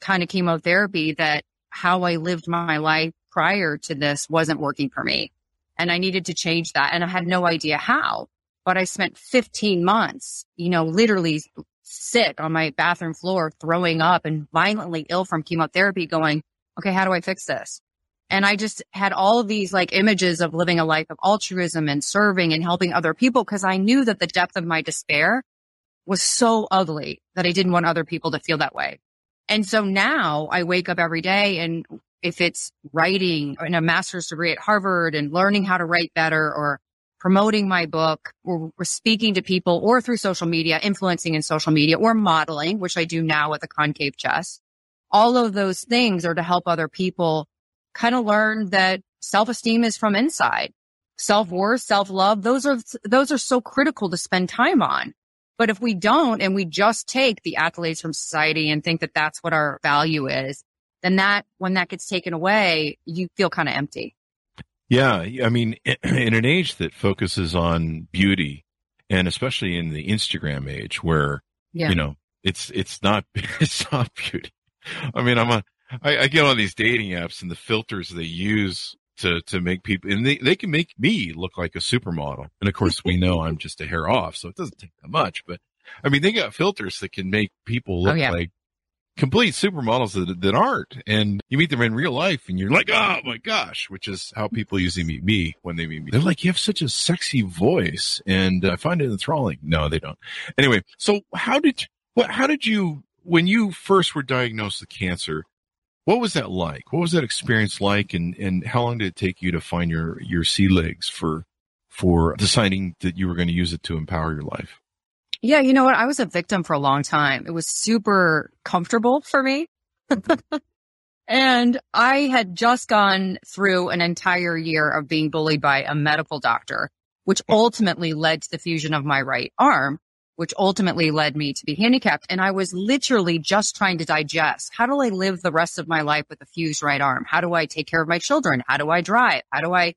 kind 0.00 0.22
of 0.22 0.28
chemotherapy 0.28 1.12
that 1.14 1.44
how 1.68 2.02
I 2.02 2.16
lived 2.16 2.48
my 2.48 2.78
life 2.78 3.12
prior 3.30 3.78
to 3.78 3.94
this 3.94 4.28
wasn't 4.28 4.60
working 4.60 4.90
for 4.90 5.04
me. 5.04 5.30
And 5.78 5.90
I 5.90 5.98
needed 5.98 6.26
to 6.26 6.34
change 6.34 6.72
that. 6.72 6.90
And 6.92 7.04
I 7.04 7.06
had 7.06 7.26
no 7.26 7.46
idea 7.46 7.78
how, 7.78 8.28
but 8.64 8.76
I 8.76 8.84
spent 8.84 9.16
15 9.16 9.84
months, 9.84 10.44
you 10.56 10.68
know, 10.68 10.84
literally 10.84 11.42
sick 11.90 12.40
on 12.40 12.52
my 12.52 12.72
bathroom 12.76 13.14
floor, 13.14 13.52
throwing 13.60 14.00
up 14.00 14.24
and 14.24 14.48
violently 14.52 15.06
ill 15.08 15.24
from 15.24 15.42
chemotherapy 15.42 16.06
going, 16.06 16.42
okay, 16.78 16.92
how 16.92 17.04
do 17.04 17.12
I 17.12 17.20
fix 17.20 17.44
this? 17.44 17.80
And 18.30 18.46
I 18.46 18.54
just 18.54 18.82
had 18.92 19.12
all 19.12 19.40
of 19.40 19.48
these 19.48 19.72
like 19.72 19.92
images 19.92 20.40
of 20.40 20.54
living 20.54 20.78
a 20.78 20.84
life 20.84 21.06
of 21.10 21.18
altruism 21.22 21.88
and 21.88 22.02
serving 22.02 22.52
and 22.52 22.62
helping 22.62 22.92
other 22.92 23.12
people 23.12 23.42
because 23.44 23.64
I 23.64 23.76
knew 23.76 24.04
that 24.04 24.20
the 24.20 24.28
depth 24.28 24.56
of 24.56 24.64
my 24.64 24.82
despair 24.82 25.42
was 26.06 26.22
so 26.22 26.68
ugly 26.70 27.22
that 27.34 27.44
I 27.44 27.50
didn't 27.50 27.72
want 27.72 27.86
other 27.86 28.04
people 28.04 28.30
to 28.30 28.38
feel 28.38 28.58
that 28.58 28.74
way. 28.74 29.00
And 29.48 29.66
so 29.66 29.84
now 29.84 30.48
I 30.50 30.62
wake 30.62 30.88
up 30.88 31.00
every 31.00 31.22
day 31.22 31.58
and 31.58 31.84
if 32.22 32.40
it's 32.40 32.70
writing 32.92 33.56
in 33.64 33.74
a 33.74 33.80
master's 33.80 34.28
degree 34.28 34.52
at 34.52 34.58
Harvard 34.58 35.16
and 35.16 35.32
learning 35.32 35.64
how 35.64 35.78
to 35.78 35.84
write 35.84 36.12
better 36.14 36.54
or 36.54 36.80
promoting 37.20 37.68
my 37.68 37.86
book 37.86 38.32
or, 38.42 38.72
or, 38.78 38.84
speaking 38.84 39.34
to 39.34 39.42
people 39.42 39.80
or 39.84 40.00
through 40.00 40.16
social 40.16 40.48
media, 40.48 40.80
influencing 40.82 41.34
in 41.34 41.42
social 41.42 41.70
media 41.70 41.98
or 41.98 42.14
modeling, 42.14 42.80
which 42.80 42.96
I 42.96 43.04
do 43.04 43.22
now 43.22 43.50
with 43.50 43.62
a 43.62 43.68
concave 43.68 44.16
chest. 44.16 44.60
All 45.12 45.36
of 45.36 45.52
those 45.52 45.80
things 45.80 46.24
are 46.24 46.34
to 46.34 46.42
help 46.42 46.64
other 46.66 46.88
people 46.88 47.46
kind 47.94 48.14
of 48.14 48.24
learn 48.24 48.70
that 48.70 49.02
self-esteem 49.20 49.84
is 49.84 49.96
from 49.96 50.16
inside. 50.16 50.72
Self-worth, 51.18 51.82
self-love, 51.82 52.42
those 52.42 52.64
are, 52.64 52.78
those 53.04 53.30
are 53.30 53.38
so 53.38 53.60
critical 53.60 54.08
to 54.08 54.16
spend 54.16 54.48
time 54.48 54.80
on. 54.80 55.12
But 55.58 55.68
if 55.68 55.78
we 55.78 55.92
don't 55.92 56.40
and 56.40 56.54
we 56.54 56.64
just 56.64 57.06
take 57.06 57.42
the 57.42 57.56
accolades 57.58 58.00
from 58.00 58.14
society 58.14 58.70
and 58.70 58.82
think 58.82 59.02
that 59.02 59.12
that's 59.12 59.40
what 59.40 59.52
our 59.52 59.78
value 59.82 60.26
is, 60.26 60.64
then 61.02 61.16
that, 61.16 61.44
when 61.58 61.74
that 61.74 61.88
gets 61.88 62.06
taken 62.06 62.32
away, 62.32 62.98
you 63.04 63.28
feel 63.36 63.50
kind 63.50 63.68
of 63.68 63.74
empty. 63.74 64.14
Yeah. 64.90 65.20
I 65.44 65.48
mean, 65.48 65.76
in 66.02 66.34
an 66.34 66.44
age 66.44 66.76
that 66.76 66.92
focuses 66.92 67.54
on 67.54 68.08
beauty 68.12 68.66
and 69.08 69.26
especially 69.26 69.78
in 69.78 69.90
the 69.90 70.08
Instagram 70.08 70.70
age 70.70 71.02
where, 71.02 71.42
yeah. 71.72 71.88
you 71.88 71.94
know, 71.94 72.16
it's, 72.42 72.70
it's 72.70 73.02
not, 73.02 73.24
it's 73.34 73.90
not 73.90 74.14
beauty. 74.14 74.52
I 75.14 75.22
mean, 75.22 75.38
I'm 75.38 75.50
a, 75.50 75.64
I, 76.02 76.18
I 76.18 76.28
get 76.28 76.44
on 76.44 76.56
these 76.56 76.74
dating 76.74 77.10
apps 77.10 77.42
and 77.42 77.50
the 77.50 77.56
filters 77.56 78.10
they 78.10 78.22
use 78.22 78.94
to, 79.18 79.40
to 79.42 79.60
make 79.60 79.82
people, 79.82 80.10
and 80.10 80.26
they, 80.26 80.38
they 80.38 80.56
can 80.56 80.70
make 80.70 80.94
me 80.98 81.32
look 81.34 81.56
like 81.56 81.74
a 81.74 81.80
supermodel. 81.80 82.48
And 82.60 82.68
of 82.68 82.74
course, 82.74 83.04
we 83.04 83.16
know 83.16 83.40
I'm 83.40 83.58
just 83.58 83.80
a 83.80 83.86
hair 83.86 84.08
off, 84.08 84.36
so 84.36 84.48
it 84.48 84.56
doesn't 84.56 84.78
take 84.78 84.92
that 85.02 85.10
much, 85.10 85.44
but 85.46 85.60
I 86.02 86.08
mean, 86.08 86.22
they 86.22 86.32
got 86.32 86.54
filters 86.54 87.00
that 87.00 87.12
can 87.12 87.30
make 87.30 87.50
people 87.64 87.96
oh, 87.96 88.02
look 88.02 88.12
oh, 88.12 88.16
yeah. 88.16 88.30
like 88.30 88.50
complete 89.20 89.52
supermodels 89.52 90.14
that, 90.14 90.40
that 90.40 90.54
aren't. 90.54 91.02
And 91.06 91.42
you 91.50 91.58
meet 91.58 91.68
them 91.68 91.82
in 91.82 91.94
real 91.94 92.10
life 92.10 92.48
and 92.48 92.58
you're 92.58 92.70
like, 92.70 92.90
oh 92.90 93.18
my 93.22 93.36
gosh, 93.36 93.88
which 93.90 94.08
is 94.08 94.32
how 94.34 94.48
people 94.48 94.80
usually 94.80 95.04
meet 95.04 95.22
me 95.22 95.54
when 95.60 95.76
they 95.76 95.86
meet 95.86 96.02
me. 96.02 96.10
They're 96.10 96.22
like, 96.22 96.42
you 96.42 96.50
have 96.50 96.58
such 96.58 96.80
a 96.80 96.88
sexy 96.88 97.42
voice 97.42 98.22
and 98.26 98.64
I 98.64 98.76
find 98.76 99.02
it 99.02 99.10
enthralling. 99.10 99.58
No, 99.62 99.88
they 99.88 99.98
don't. 99.98 100.18
Anyway, 100.56 100.82
so 100.96 101.20
how 101.34 101.60
did, 101.60 101.86
what, 102.14 102.30
how 102.30 102.46
did 102.46 102.66
you, 102.66 103.04
when 103.22 103.46
you 103.46 103.70
first 103.72 104.14
were 104.14 104.22
diagnosed 104.22 104.80
with 104.80 104.88
cancer, 104.88 105.44
what 106.06 106.18
was 106.18 106.32
that 106.32 106.50
like? 106.50 106.90
What 106.90 107.00
was 107.00 107.12
that 107.12 107.22
experience 107.22 107.78
like? 107.78 108.14
And, 108.14 108.34
and 108.36 108.66
how 108.66 108.82
long 108.82 108.98
did 108.98 109.08
it 109.08 109.16
take 109.16 109.42
you 109.42 109.52
to 109.52 109.60
find 109.60 109.90
your, 109.90 110.20
your 110.22 110.44
sea 110.44 110.68
legs 110.68 111.08
for, 111.10 111.44
for 111.90 112.34
deciding 112.36 112.96
that 113.00 113.18
you 113.18 113.28
were 113.28 113.34
going 113.34 113.48
to 113.48 113.54
use 113.54 113.74
it 113.74 113.82
to 113.82 113.98
empower 113.98 114.32
your 114.32 114.42
life? 114.42 114.79
Yeah, 115.42 115.60
you 115.60 115.72
know 115.72 115.84
what? 115.84 115.94
I 115.94 116.06
was 116.06 116.20
a 116.20 116.26
victim 116.26 116.62
for 116.64 116.74
a 116.74 116.78
long 116.78 117.02
time. 117.02 117.44
It 117.46 117.52
was 117.52 117.66
super 117.66 118.50
comfortable 118.62 119.22
for 119.22 119.42
me. 119.42 119.66
and 121.28 121.80
I 121.94 122.18
had 122.22 122.54
just 122.54 122.88
gone 122.88 123.38
through 123.46 123.88
an 123.88 124.02
entire 124.02 124.56
year 124.56 124.90
of 124.90 125.08
being 125.08 125.30
bullied 125.30 125.62
by 125.62 125.84
a 125.84 125.94
medical 125.94 126.40
doctor, 126.40 126.90
which 127.24 127.40
ultimately 127.48 128.12
led 128.12 128.42
to 128.42 128.50
the 128.50 128.58
fusion 128.58 128.92
of 128.92 129.06
my 129.06 129.22
right 129.22 129.50
arm, 129.58 129.98
which 130.36 130.52
ultimately 130.58 131.10
led 131.10 131.36
me 131.36 131.54
to 131.54 131.64
be 131.64 131.74
handicapped. 131.74 132.26
And 132.28 132.40
I 132.42 132.50
was 132.50 132.74
literally 132.74 133.38
just 133.38 133.76
trying 133.76 133.96
to 133.98 134.04
digest. 134.04 134.72
How 134.76 134.84
do 134.84 135.00
I 135.00 135.08
live 135.08 135.40
the 135.40 135.52
rest 135.52 135.78
of 135.78 135.88
my 135.88 136.02
life 136.02 136.26
with 136.28 136.42
a 136.42 136.46
fused 136.46 136.82
right 136.82 137.00
arm? 137.00 137.24
How 137.26 137.40
do 137.40 137.54
I 137.54 137.64
take 137.64 137.86
care 137.86 138.02
of 138.02 138.08
my 138.08 138.18
children? 138.18 138.62
How 138.66 138.76
do 138.76 138.90
I 138.90 139.00
drive? 139.00 139.42
How 139.50 139.62
do 139.62 139.72
I 139.72 139.94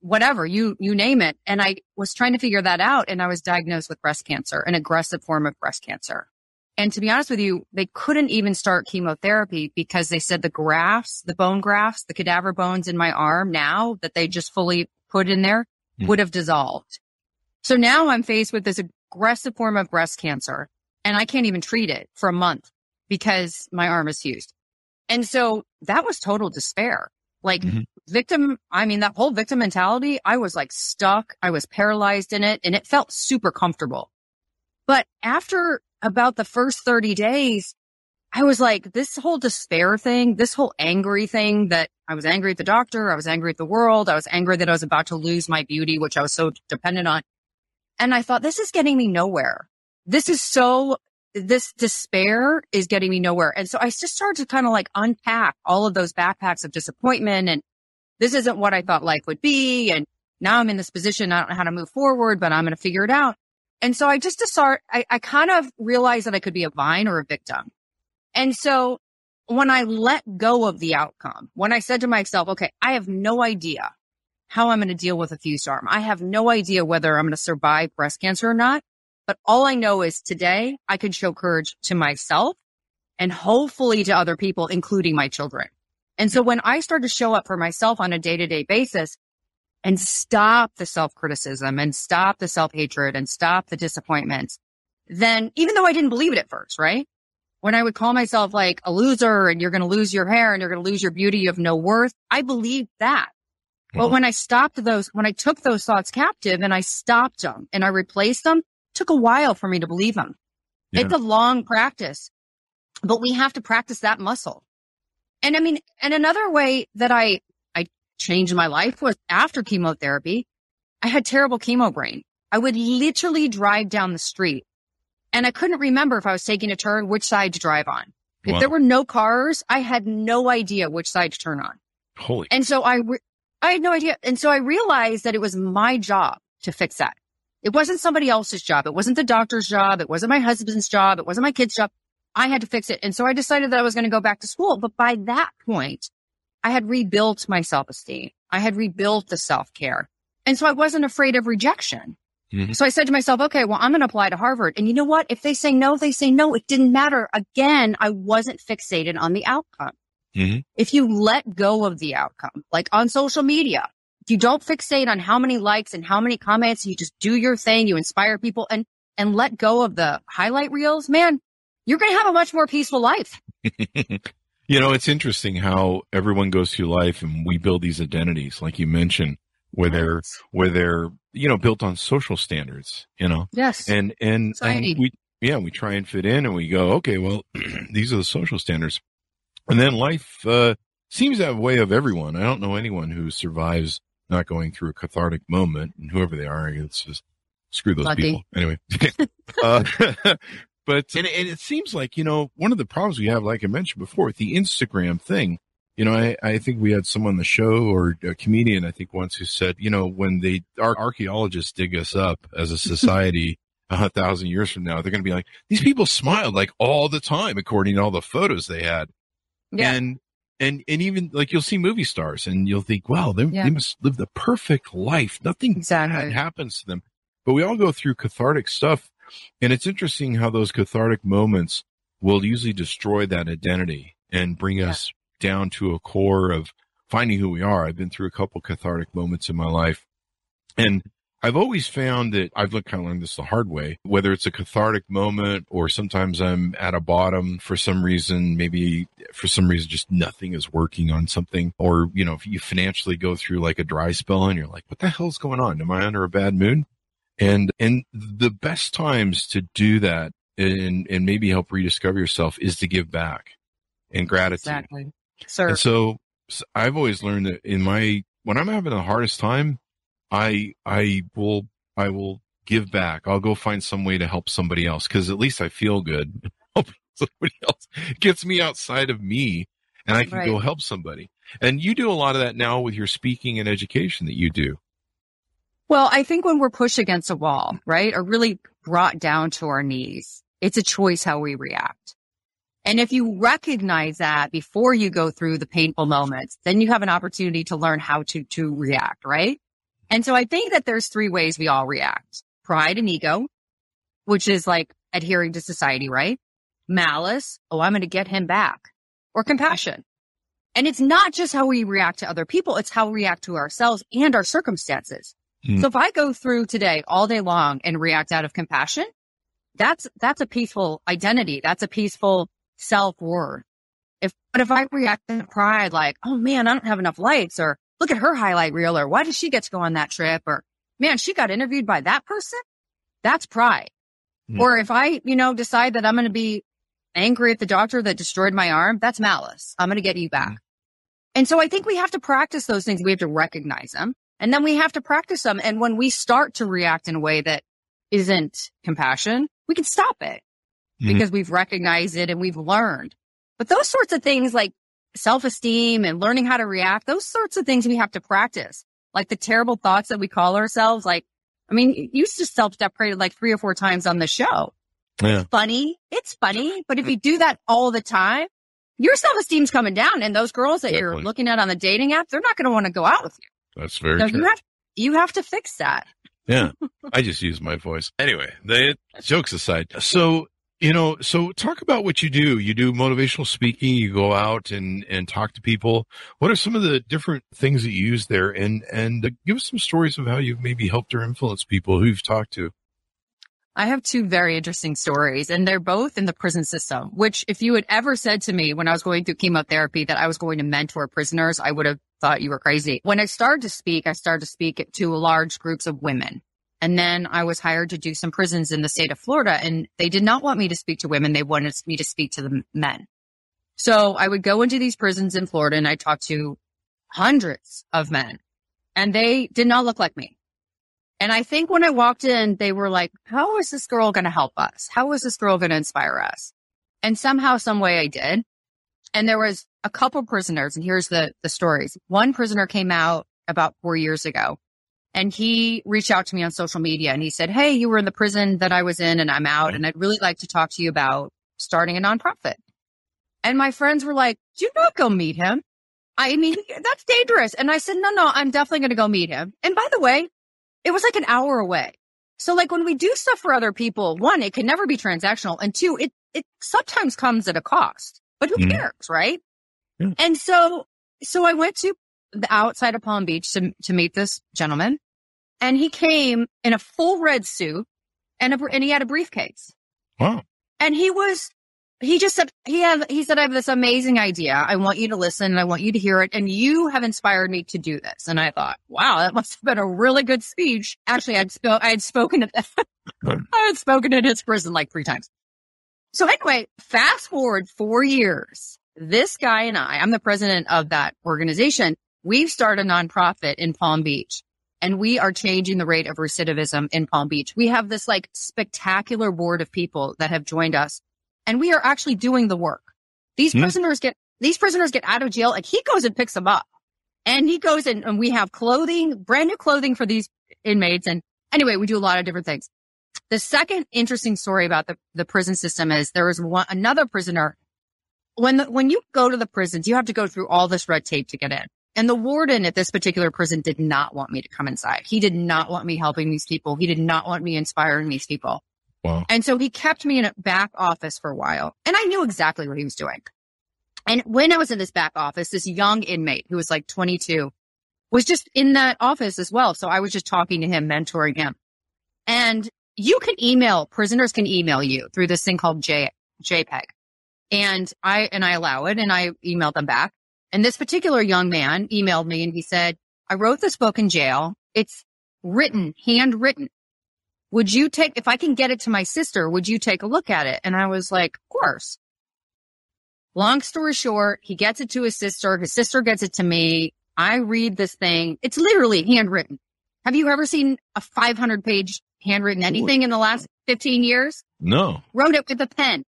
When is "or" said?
67.06-67.20, 78.50-78.54, 207.86-208.16, 245.70-245.88, 251.78-252.10, 288.14-288.22, 309.34-309.44, 327.60-327.78, 328.98-329.08, 330.46-330.62, 334.60-334.78, 363.52-363.58, 391.14-391.22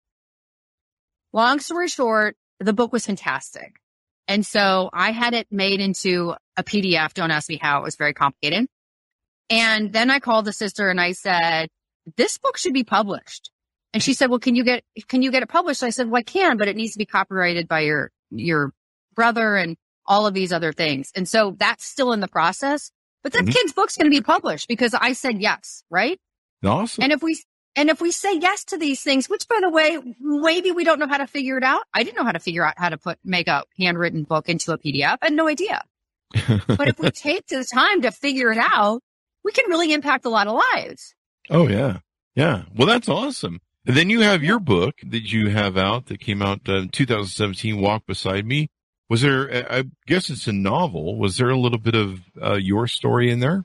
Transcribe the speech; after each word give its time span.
Long 1.32 1.60
story 1.60 1.88
short, 1.88 2.36
the 2.58 2.72
book 2.72 2.92
was 2.92 3.06
fantastic. 3.06 3.76
And 4.30 4.46
so 4.46 4.90
I 4.92 5.10
had 5.10 5.34
it 5.34 5.48
made 5.50 5.80
into 5.80 6.34
a 6.56 6.62
PDF. 6.62 7.14
Don't 7.14 7.32
ask 7.32 7.48
me 7.48 7.58
how. 7.60 7.80
It 7.80 7.82
was 7.82 7.96
very 7.96 8.14
complicated. 8.14 8.68
And 9.50 9.92
then 9.92 10.08
I 10.08 10.20
called 10.20 10.44
the 10.44 10.52
sister 10.52 10.88
and 10.88 11.00
I 11.00 11.12
said, 11.12 11.68
this 12.16 12.38
book 12.38 12.56
should 12.56 12.72
be 12.72 12.84
published. 12.84 13.50
And 13.92 14.00
she 14.00 14.14
said, 14.14 14.30
well, 14.30 14.38
can 14.38 14.54
you 14.54 14.62
get, 14.62 14.84
can 15.08 15.22
you 15.22 15.32
get 15.32 15.42
it 15.42 15.48
published? 15.48 15.82
I 15.82 15.90
said, 15.90 16.08
well, 16.08 16.20
I 16.20 16.22
can, 16.22 16.58
but 16.58 16.68
it 16.68 16.76
needs 16.76 16.92
to 16.92 16.98
be 16.98 17.06
copyrighted 17.06 17.66
by 17.66 17.80
your, 17.80 18.12
your 18.30 18.72
brother 19.16 19.56
and 19.56 19.76
all 20.06 20.28
of 20.28 20.32
these 20.32 20.52
other 20.52 20.72
things. 20.72 21.10
And 21.16 21.28
so 21.28 21.56
that's 21.58 21.84
still 21.84 22.12
in 22.12 22.20
the 22.20 22.28
process, 22.28 22.92
but 23.24 23.32
that 23.32 23.42
mm-hmm. 23.42 23.50
kid's 23.50 23.72
book's 23.72 23.96
going 23.96 24.08
to 24.08 24.16
be 24.16 24.22
published 24.22 24.68
because 24.68 24.94
I 24.94 25.14
said 25.14 25.40
yes, 25.40 25.82
right? 25.90 26.20
Awesome. 26.64 27.02
And 27.02 27.12
if 27.12 27.20
we, 27.20 27.42
and 27.76 27.88
if 27.88 28.00
we 28.00 28.10
say 28.10 28.36
yes 28.36 28.64
to 28.66 28.78
these 28.78 29.02
things, 29.02 29.28
which 29.28 29.46
by 29.48 29.58
the 29.60 29.70
way, 29.70 29.98
maybe 30.20 30.70
we 30.70 30.84
don't 30.84 30.98
know 30.98 31.06
how 31.06 31.18
to 31.18 31.26
figure 31.26 31.56
it 31.56 31.64
out. 31.64 31.82
I 31.94 32.02
didn't 32.02 32.16
know 32.16 32.24
how 32.24 32.32
to 32.32 32.40
figure 32.40 32.64
out 32.64 32.74
how 32.76 32.88
to 32.88 32.98
put, 32.98 33.18
make 33.24 33.48
a 33.48 33.64
handwritten 33.78 34.24
book 34.24 34.48
into 34.48 34.72
a 34.72 34.78
PDF. 34.78 35.18
I 35.22 35.26
had 35.26 35.32
no 35.32 35.48
idea. 35.48 35.82
but 36.66 36.88
if 36.88 36.98
we 36.98 37.10
take 37.10 37.46
the 37.46 37.64
time 37.64 38.02
to 38.02 38.10
figure 38.10 38.52
it 38.52 38.58
out, 38.58 39.02
we 39.44 39.52
can 39.52 39.68
really 39.68 39.92
impact 39.92 40.24
a 40.24 40.30
lot 40.30 40.46
of 40.46 40.60
lives. 40.74 41.14
Oh 41.48 41.68
yeah. 41.68 41.98
Yeah. 42.34 42.64
Well, 42.74 42.86
that's 42.86 43.08
awesome. 43.08 43.60
And 43.86 43.96
then 43.96 44.10
you 44.10 44.20
have 44.20 44.44
your 44.44 44.60
book 44.60 44.96
that 45.04 45.32
you 45.32 45.48
have 45.48 45.76
out 45.76 46.06
that 46.06 46.20
came 46.20 46.42
out 46.42 46.60
uh, 46.68 46.76
in 46.76 46.88
2017, 46.90 47.80
Walk 47.80 48.06
Beside 48.06 48.46
Me. 48.46 48.68
Was 49.08 49.22
there, 49.22 49.72
I 49.72 49.84
guess 50.06 50.30
it's 50.30 50.46
a 50.46 50.52
novel. 50.52 51.18
Was 51.18 51.38
there 51.38 51.50
a 51.50 51.58
little 51.58 51.78
bit 51.78 51.96
of 51.96 52.20
uh, 52.40 52.54
your 52.54 52.86
story 52.86 53.30
in 53.30 53.40
there? 53.40 53.64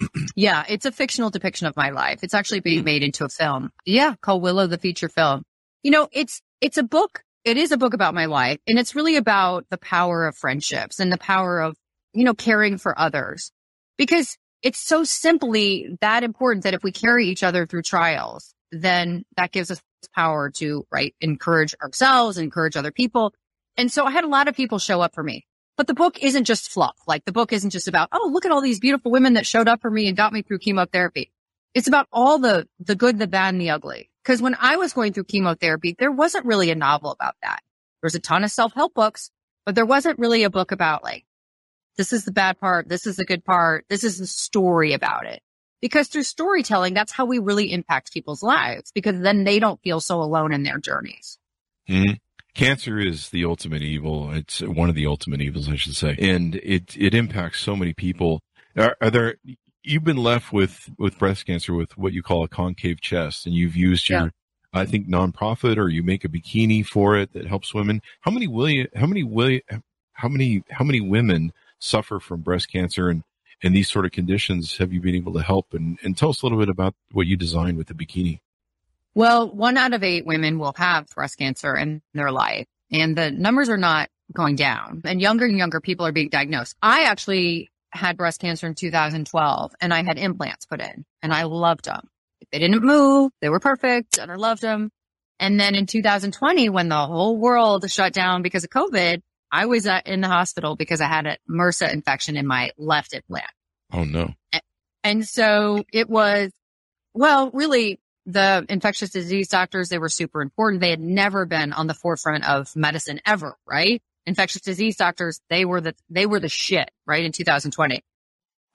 yeah, 0.36 0.64
it's 0.68 0.86
a 0.86 0.92
fictional 0.92 1.30
depiction 1.30 1.66
of 1.66 1.76
my 1.76 1.90
life. 1.90 2.20
It's 2.22 2.34
actually 2.34 2.60
being 2.60 2.82
mm. 2.82 2.86
made 2.86 3.02
into 3.02 3.24
a 3.24 3.28
film. 3.28 3.70
Yeah, 3.84 4.14
called 4.20 4.42
Willow 4.42 4.66
the 4.66 4.78
feature 4.78 5.08
film. 5.08 5.42
You 5.82 5.90
know, 5.90 6.08
it's 6.12 6.40
it's 6.60 6.78
a 6.78 6.82
book. 6.82 7.22
It 7.44 7.56
is 7.56 7.72
a 7.72 7.78
book 7.78 7.94
about 7.94 8.14
my 8.14 8.26
life, 8.26 8.58
and 8.66 8.78
it's 8.78 8.94
really 8.94 9.16
about 9.16 9.64
the 9.70 9.78
power 9.78 10.26
of 10.26 10.36
friendships 10.36 11.00
and 11.00 11.12
the 11.12 11.18
power 11.18 11.60
of 11.60 11.76
you 12.14 12.24
know 12.24 12.34
caring 12.34 12.78
for 12.78 12.98
others. 12.98 13.50
Because 13.96 14.36
it's 14.62 14.84
so 14.84 15.04
simply 15.04 15.96
that 16.00 16.24
important 16.24 16.64
that 16.64 16.74
if 16.74 16.82
we 16.82 16.92
carry 16.92 17.26
each 17.28 17.42
other 17.42 17.66
through 17.66 17.82
trials, 17.82 18.54
then 18.72 19.24
that 19.36 19.52
gives 19.52 19.70
us 19.70 19.80
power 20.14 20.50
to, 20.50 20.86
right, 20.90 21.14
encourage 21.20 21.74
ourselves, 21.82 22.38
encourage 22.38 22.76
other 22.76 22.92
people. 22.92 23.32
And 23.76 23.90
so 23.90 24.04
I 24.04 24.10
had 24.10 24.24
a 24.24 24.28
lot 24.28 24.48
of 24.48 24.56
people 24.56 24.78
show 24.78 25.00
up 25.00 25.14
for 25.14 25.22
me. 25.22 25.46
But 25.78 25.86
the 25.86 25.94
book 25.94 26.18
isn't 26.20 26.44
just 26.44 26.70
fluff. 26.70 26.96
Like 27.06 27.24
the 27.24 27.32
book 27.32 27.52
isn't 27.52 27.70
just 27.70 27.86
about, 27.86 28.08
oh, 28.12 28.28
look 28.32 28.44
at 28.44 28.50
all 28.50 28.60
these 28.60 28.80
beautiful 28.80 29.12
women 29.12 29.34
that 29.34 29.46
showed 29.46 29.68
up 29.68 29.80
for 29.80 29.90
me 29.90 30.08
and 30.08 30.16
got 30.16 30.32
me 30.32 30.42
through 30.42 30.58
chemotherapy. 30.58 31.30
It's 31.72 31.86
about 31.86 32.08
all 32.12 32.40
the, 32.40 32.68
the 32.80 32.96
good, 32.96 33.18
the 33.18 33.28
bad, 33.28 33.54
and 33.54 33.60
the 33.60 33.70
ugly. 33.70 34.10
Cause 34.24 34.42
when 34.42 34.56
I 34.60 34.76
was 34.76 34.92
going 34.92 35.12
through 35.12 35.24
chemotherapy, 35.24 35.94
there 35.98 36.10
wasn't 36.10 36.44
really 36.44 36.70
a 36.70 36.74
novel 36.74 37.12
about 37.12 37.36
that. 37.42 37.60
There's 38.02 38.16
a 38.16 38.20
ton 38.20 38.44
of 38.44 38.50
self-help 38.50 38.92
books, 38.92 39.30
but 39.64 39.74
there 39.74 39.86
wasn't 39.86 40.18
really 40.18 40.42
a 40.42 40.50
book 40.50 40.72
about 40.72 41.04
like 41.04 41.24
this 41.96 42.12
is 42.12 42.24
the 42.24 42.32
bad 42.32 42.58
part. 42.58 42.88
This 42.88 43.06
is 43.06 43.16
the 43.16 43.24
good 43.24 43.44
part. 43.44 43.84
This 43.88 44.04
is 44.04 44.18
the 44.18 44.26
story 44.26 44.92
about 44.92 45.26
it. 45.26 45.42
Because 45.80 46.08
through 46.08 46.24
storytelling, 46.24 46.92
that's 46.92 47.12
how 47.12 47.24
we 47.24 47.38
really 47.38 47.72
impact 47.72 48.12
people's 48.12 48.42
lives 48.42 48.90
because 48.92 49.20
then 49.20 49.44
they 49.44 49.60
don't 49.60 49.80
feel 49.82 50.00
so 50.00 50.20
alone 50.20 50.52
in 50.52 50.64
their 50.64 50.78
journeys. 50.78 51.38
Mm-hmm. 51.88 52.14
Cancer 52.54 52.98
is 52.98 53.30
the 53.30 53.44
ultimate 53.44 53.82
evil. 53.82 54.32
It's 54.32 54.60
one 54.60 54.88
of 54.88 54.94
the 54.94 55.06
ultimate 55.06 55.40
evils, 55.40 55.68
I 55.68 55.76
should 55.76 55.94
say. 55.94 56.16
And 56.18 56.56
it, 56.56 56.96
it 56.96 57.14
impacts 57.14 57.60
so 57.60 57.76
many 57.76 57.92
people. 57.92 58.40
Are, 58.76 58.96
are 59.00 59.10
there, 59.10 59.36
you've 59.82 60.04
been 60.04 60.16
left 60.16 60.52
with, 60.52 60.90
with 60.98 61.18
breast 61.18 61.46
cancer 61.46 61.74
with 61.74 61.96
what 61.96 62.12
you 62.12 62.22
call 62.22 62.42
a 62.42 62.48
concave 62.48 63.00
chest 63.00 63.46
and 63.46 63.54
you've 63.54 63.76
used 63.76 64.08
your, 64.08 64.20
yeah. 64.20 64.28
I 64.72 64.86
think 64.86 65.08
nonprofit 65.08 65.78
or 65.78 65.88
you 65.88 66.02
make 66.02 66.24
a 66.24 66.28
bikini 66.28 66.84
for 66.84 67.16
it 67.16 67.32
that 67.32 67.46
helps 67.46 67.72
women. 67.72 68.02
How 68.20 68.30
many 68.30 68.46
will 68.46 68.68
you, 68.68 68.88
how 68.94 69.06
many 69.06 69.22
will 69.22 69.50
you, 69.50 69.60
how 70.12 70.28
many, 70.28 70.62
how 70.70 70.84
many 70.84 71.00
women 71.00 71.52
suffer 71.78 72.18
from 72.18 72.40
breast 72.40 72.70
cancer 72.72 73.08
and 73.08 73.22
and 73.62 73.74
these 73.74 73.90
sort 73.90 74.04
of 74.04 74.12
conditions 74.12 74.76
have 74.76 74.92
you 74.92 75.00
been 75.00 75.16
able 75.16 75.32
to 75.32 75.42
help? 75.42 75.74
And, 75.74 75.98
and 76.02 76.16
tell 76.16 76.30
us 76.30 76.42
a 76.42 76.46
little 76.46 76.58
bit 76.58 76.68
about 76.68 76.94
what 77.12 77.26
you 77.26 77.36
designed 77.36 77.76
with 77.76 77.88
the 77.88 77.94
bikini. 77.94 78.40
Well, 79.18 79.50
one 79.50 79.76
out 79.76 79.94
of 79.94 80.04
eight 80.04 80.26
women 80.26 80.60
will 80.60 80.74
have 80.76 81.08
breast 81.08 81.38
cancer 81.38 81.74
in 81.74 82.02
their 82.14 82.30
life 82.30 82.68
and 82.92 83.18
the 83.18 83.32
numbers 83.32 83.68
are 83.68 83.76
not 83.76 84.10
going 84.32 84.54
down 84.54 85.02
and 85.04 85.20
younger 85.20 85.44
and 85.44 85.58
younger 85.58 85.80
people 85.80 86.06
are 86.06 86.12
being 86.12 86.28
diagnosed. 86.28 86.76
I 86.80 87.02
actually 87.02 87.68
had 87.90 88.16
breast 88.16 88.40
cancer 88.40 88.68
in 88.68 88.76
2012 88.76 89.72
and 89.80 89.92
I 89.92 90.04
had 90.04 90.18
implants 90.18 90.66
put 90.66 90.80
in 90.80 91.04
and 91.20 91.32
I 91.32 91.42
loved 91.42 91.86
them. 91.86 92.08
They 92.52 92.60
didn't 92.60 92.84
move. 92.84 93.32
They 93.40 93.48
were 93.48 93.58
perfect 93.58 94.18
and 94.18 94.30
I 94.30 94.36
loved 94.36 94.62
them. 94.62 94.92
And 95.40 95.58
then 95.58 95.74
in 95.74 95.86
2020, 95.86 96.68
when 96.68 96.88
the 96.88 97.04
whole 97.04 97.36
world 97.36 97.90
shut 97.90 98.12
down 98.12 98.42
because 98.42 98.62
of 98.62 98.70
COVID, 98.70 99.20
I 99.50 99.66
was 99.66 99.84
uh, 99.84 100.00
in 100.06 100.20
the 100.20 100.28
hospital 100.28 100.76
because 100.76 101.00
I 101.00 101.08
had 101.08 101.26
a 101.26 101.38
MRSA 101.50 101.92
infection 101.92 102.36
in 102.36 102.46
my 102.46 102.70
left 102.78 103.14
implant. 103.14 103.50
Oh 103.92 104.04
no. 104.04 104.32
And 105.02 105.26
so 105.26 105.82
it 105.92 106.08
was, 106.08 106.52
well, 107.14 107.50
really 107.52 107.98
the 108.28 108.66
infectious 108.68 109.08
disease 109.08 109.48
doctors, 109.48 109.88
they 109.88 109.98
were 109.98 110.10
super 110.10 110.42
important. 110.42 110.82
They 110.82 110.90
had 110.90 111.00
never 111.00 111.46
been 111.46 111.72
on 111.72 111.86
the 111.86 111.94
forefront 111.94 112.46
of 112.46 112.76
medicine 112.76 113.20
ever, 113.24 113.56
right? 113.66 114.02
Infectious 114.26 114.60
disease 114.60 114.96
doctors, 114.96 115.40
they 115.48 115.64
were 115.64 115.80
the, 115.80 115.94
they 116.10 116.26
were 116.26 116.38
the 116.38 116.50
shit, 116.50 116.90
right? 117.06 117.24
In 117.24 117.32
2020. 117.32 118.04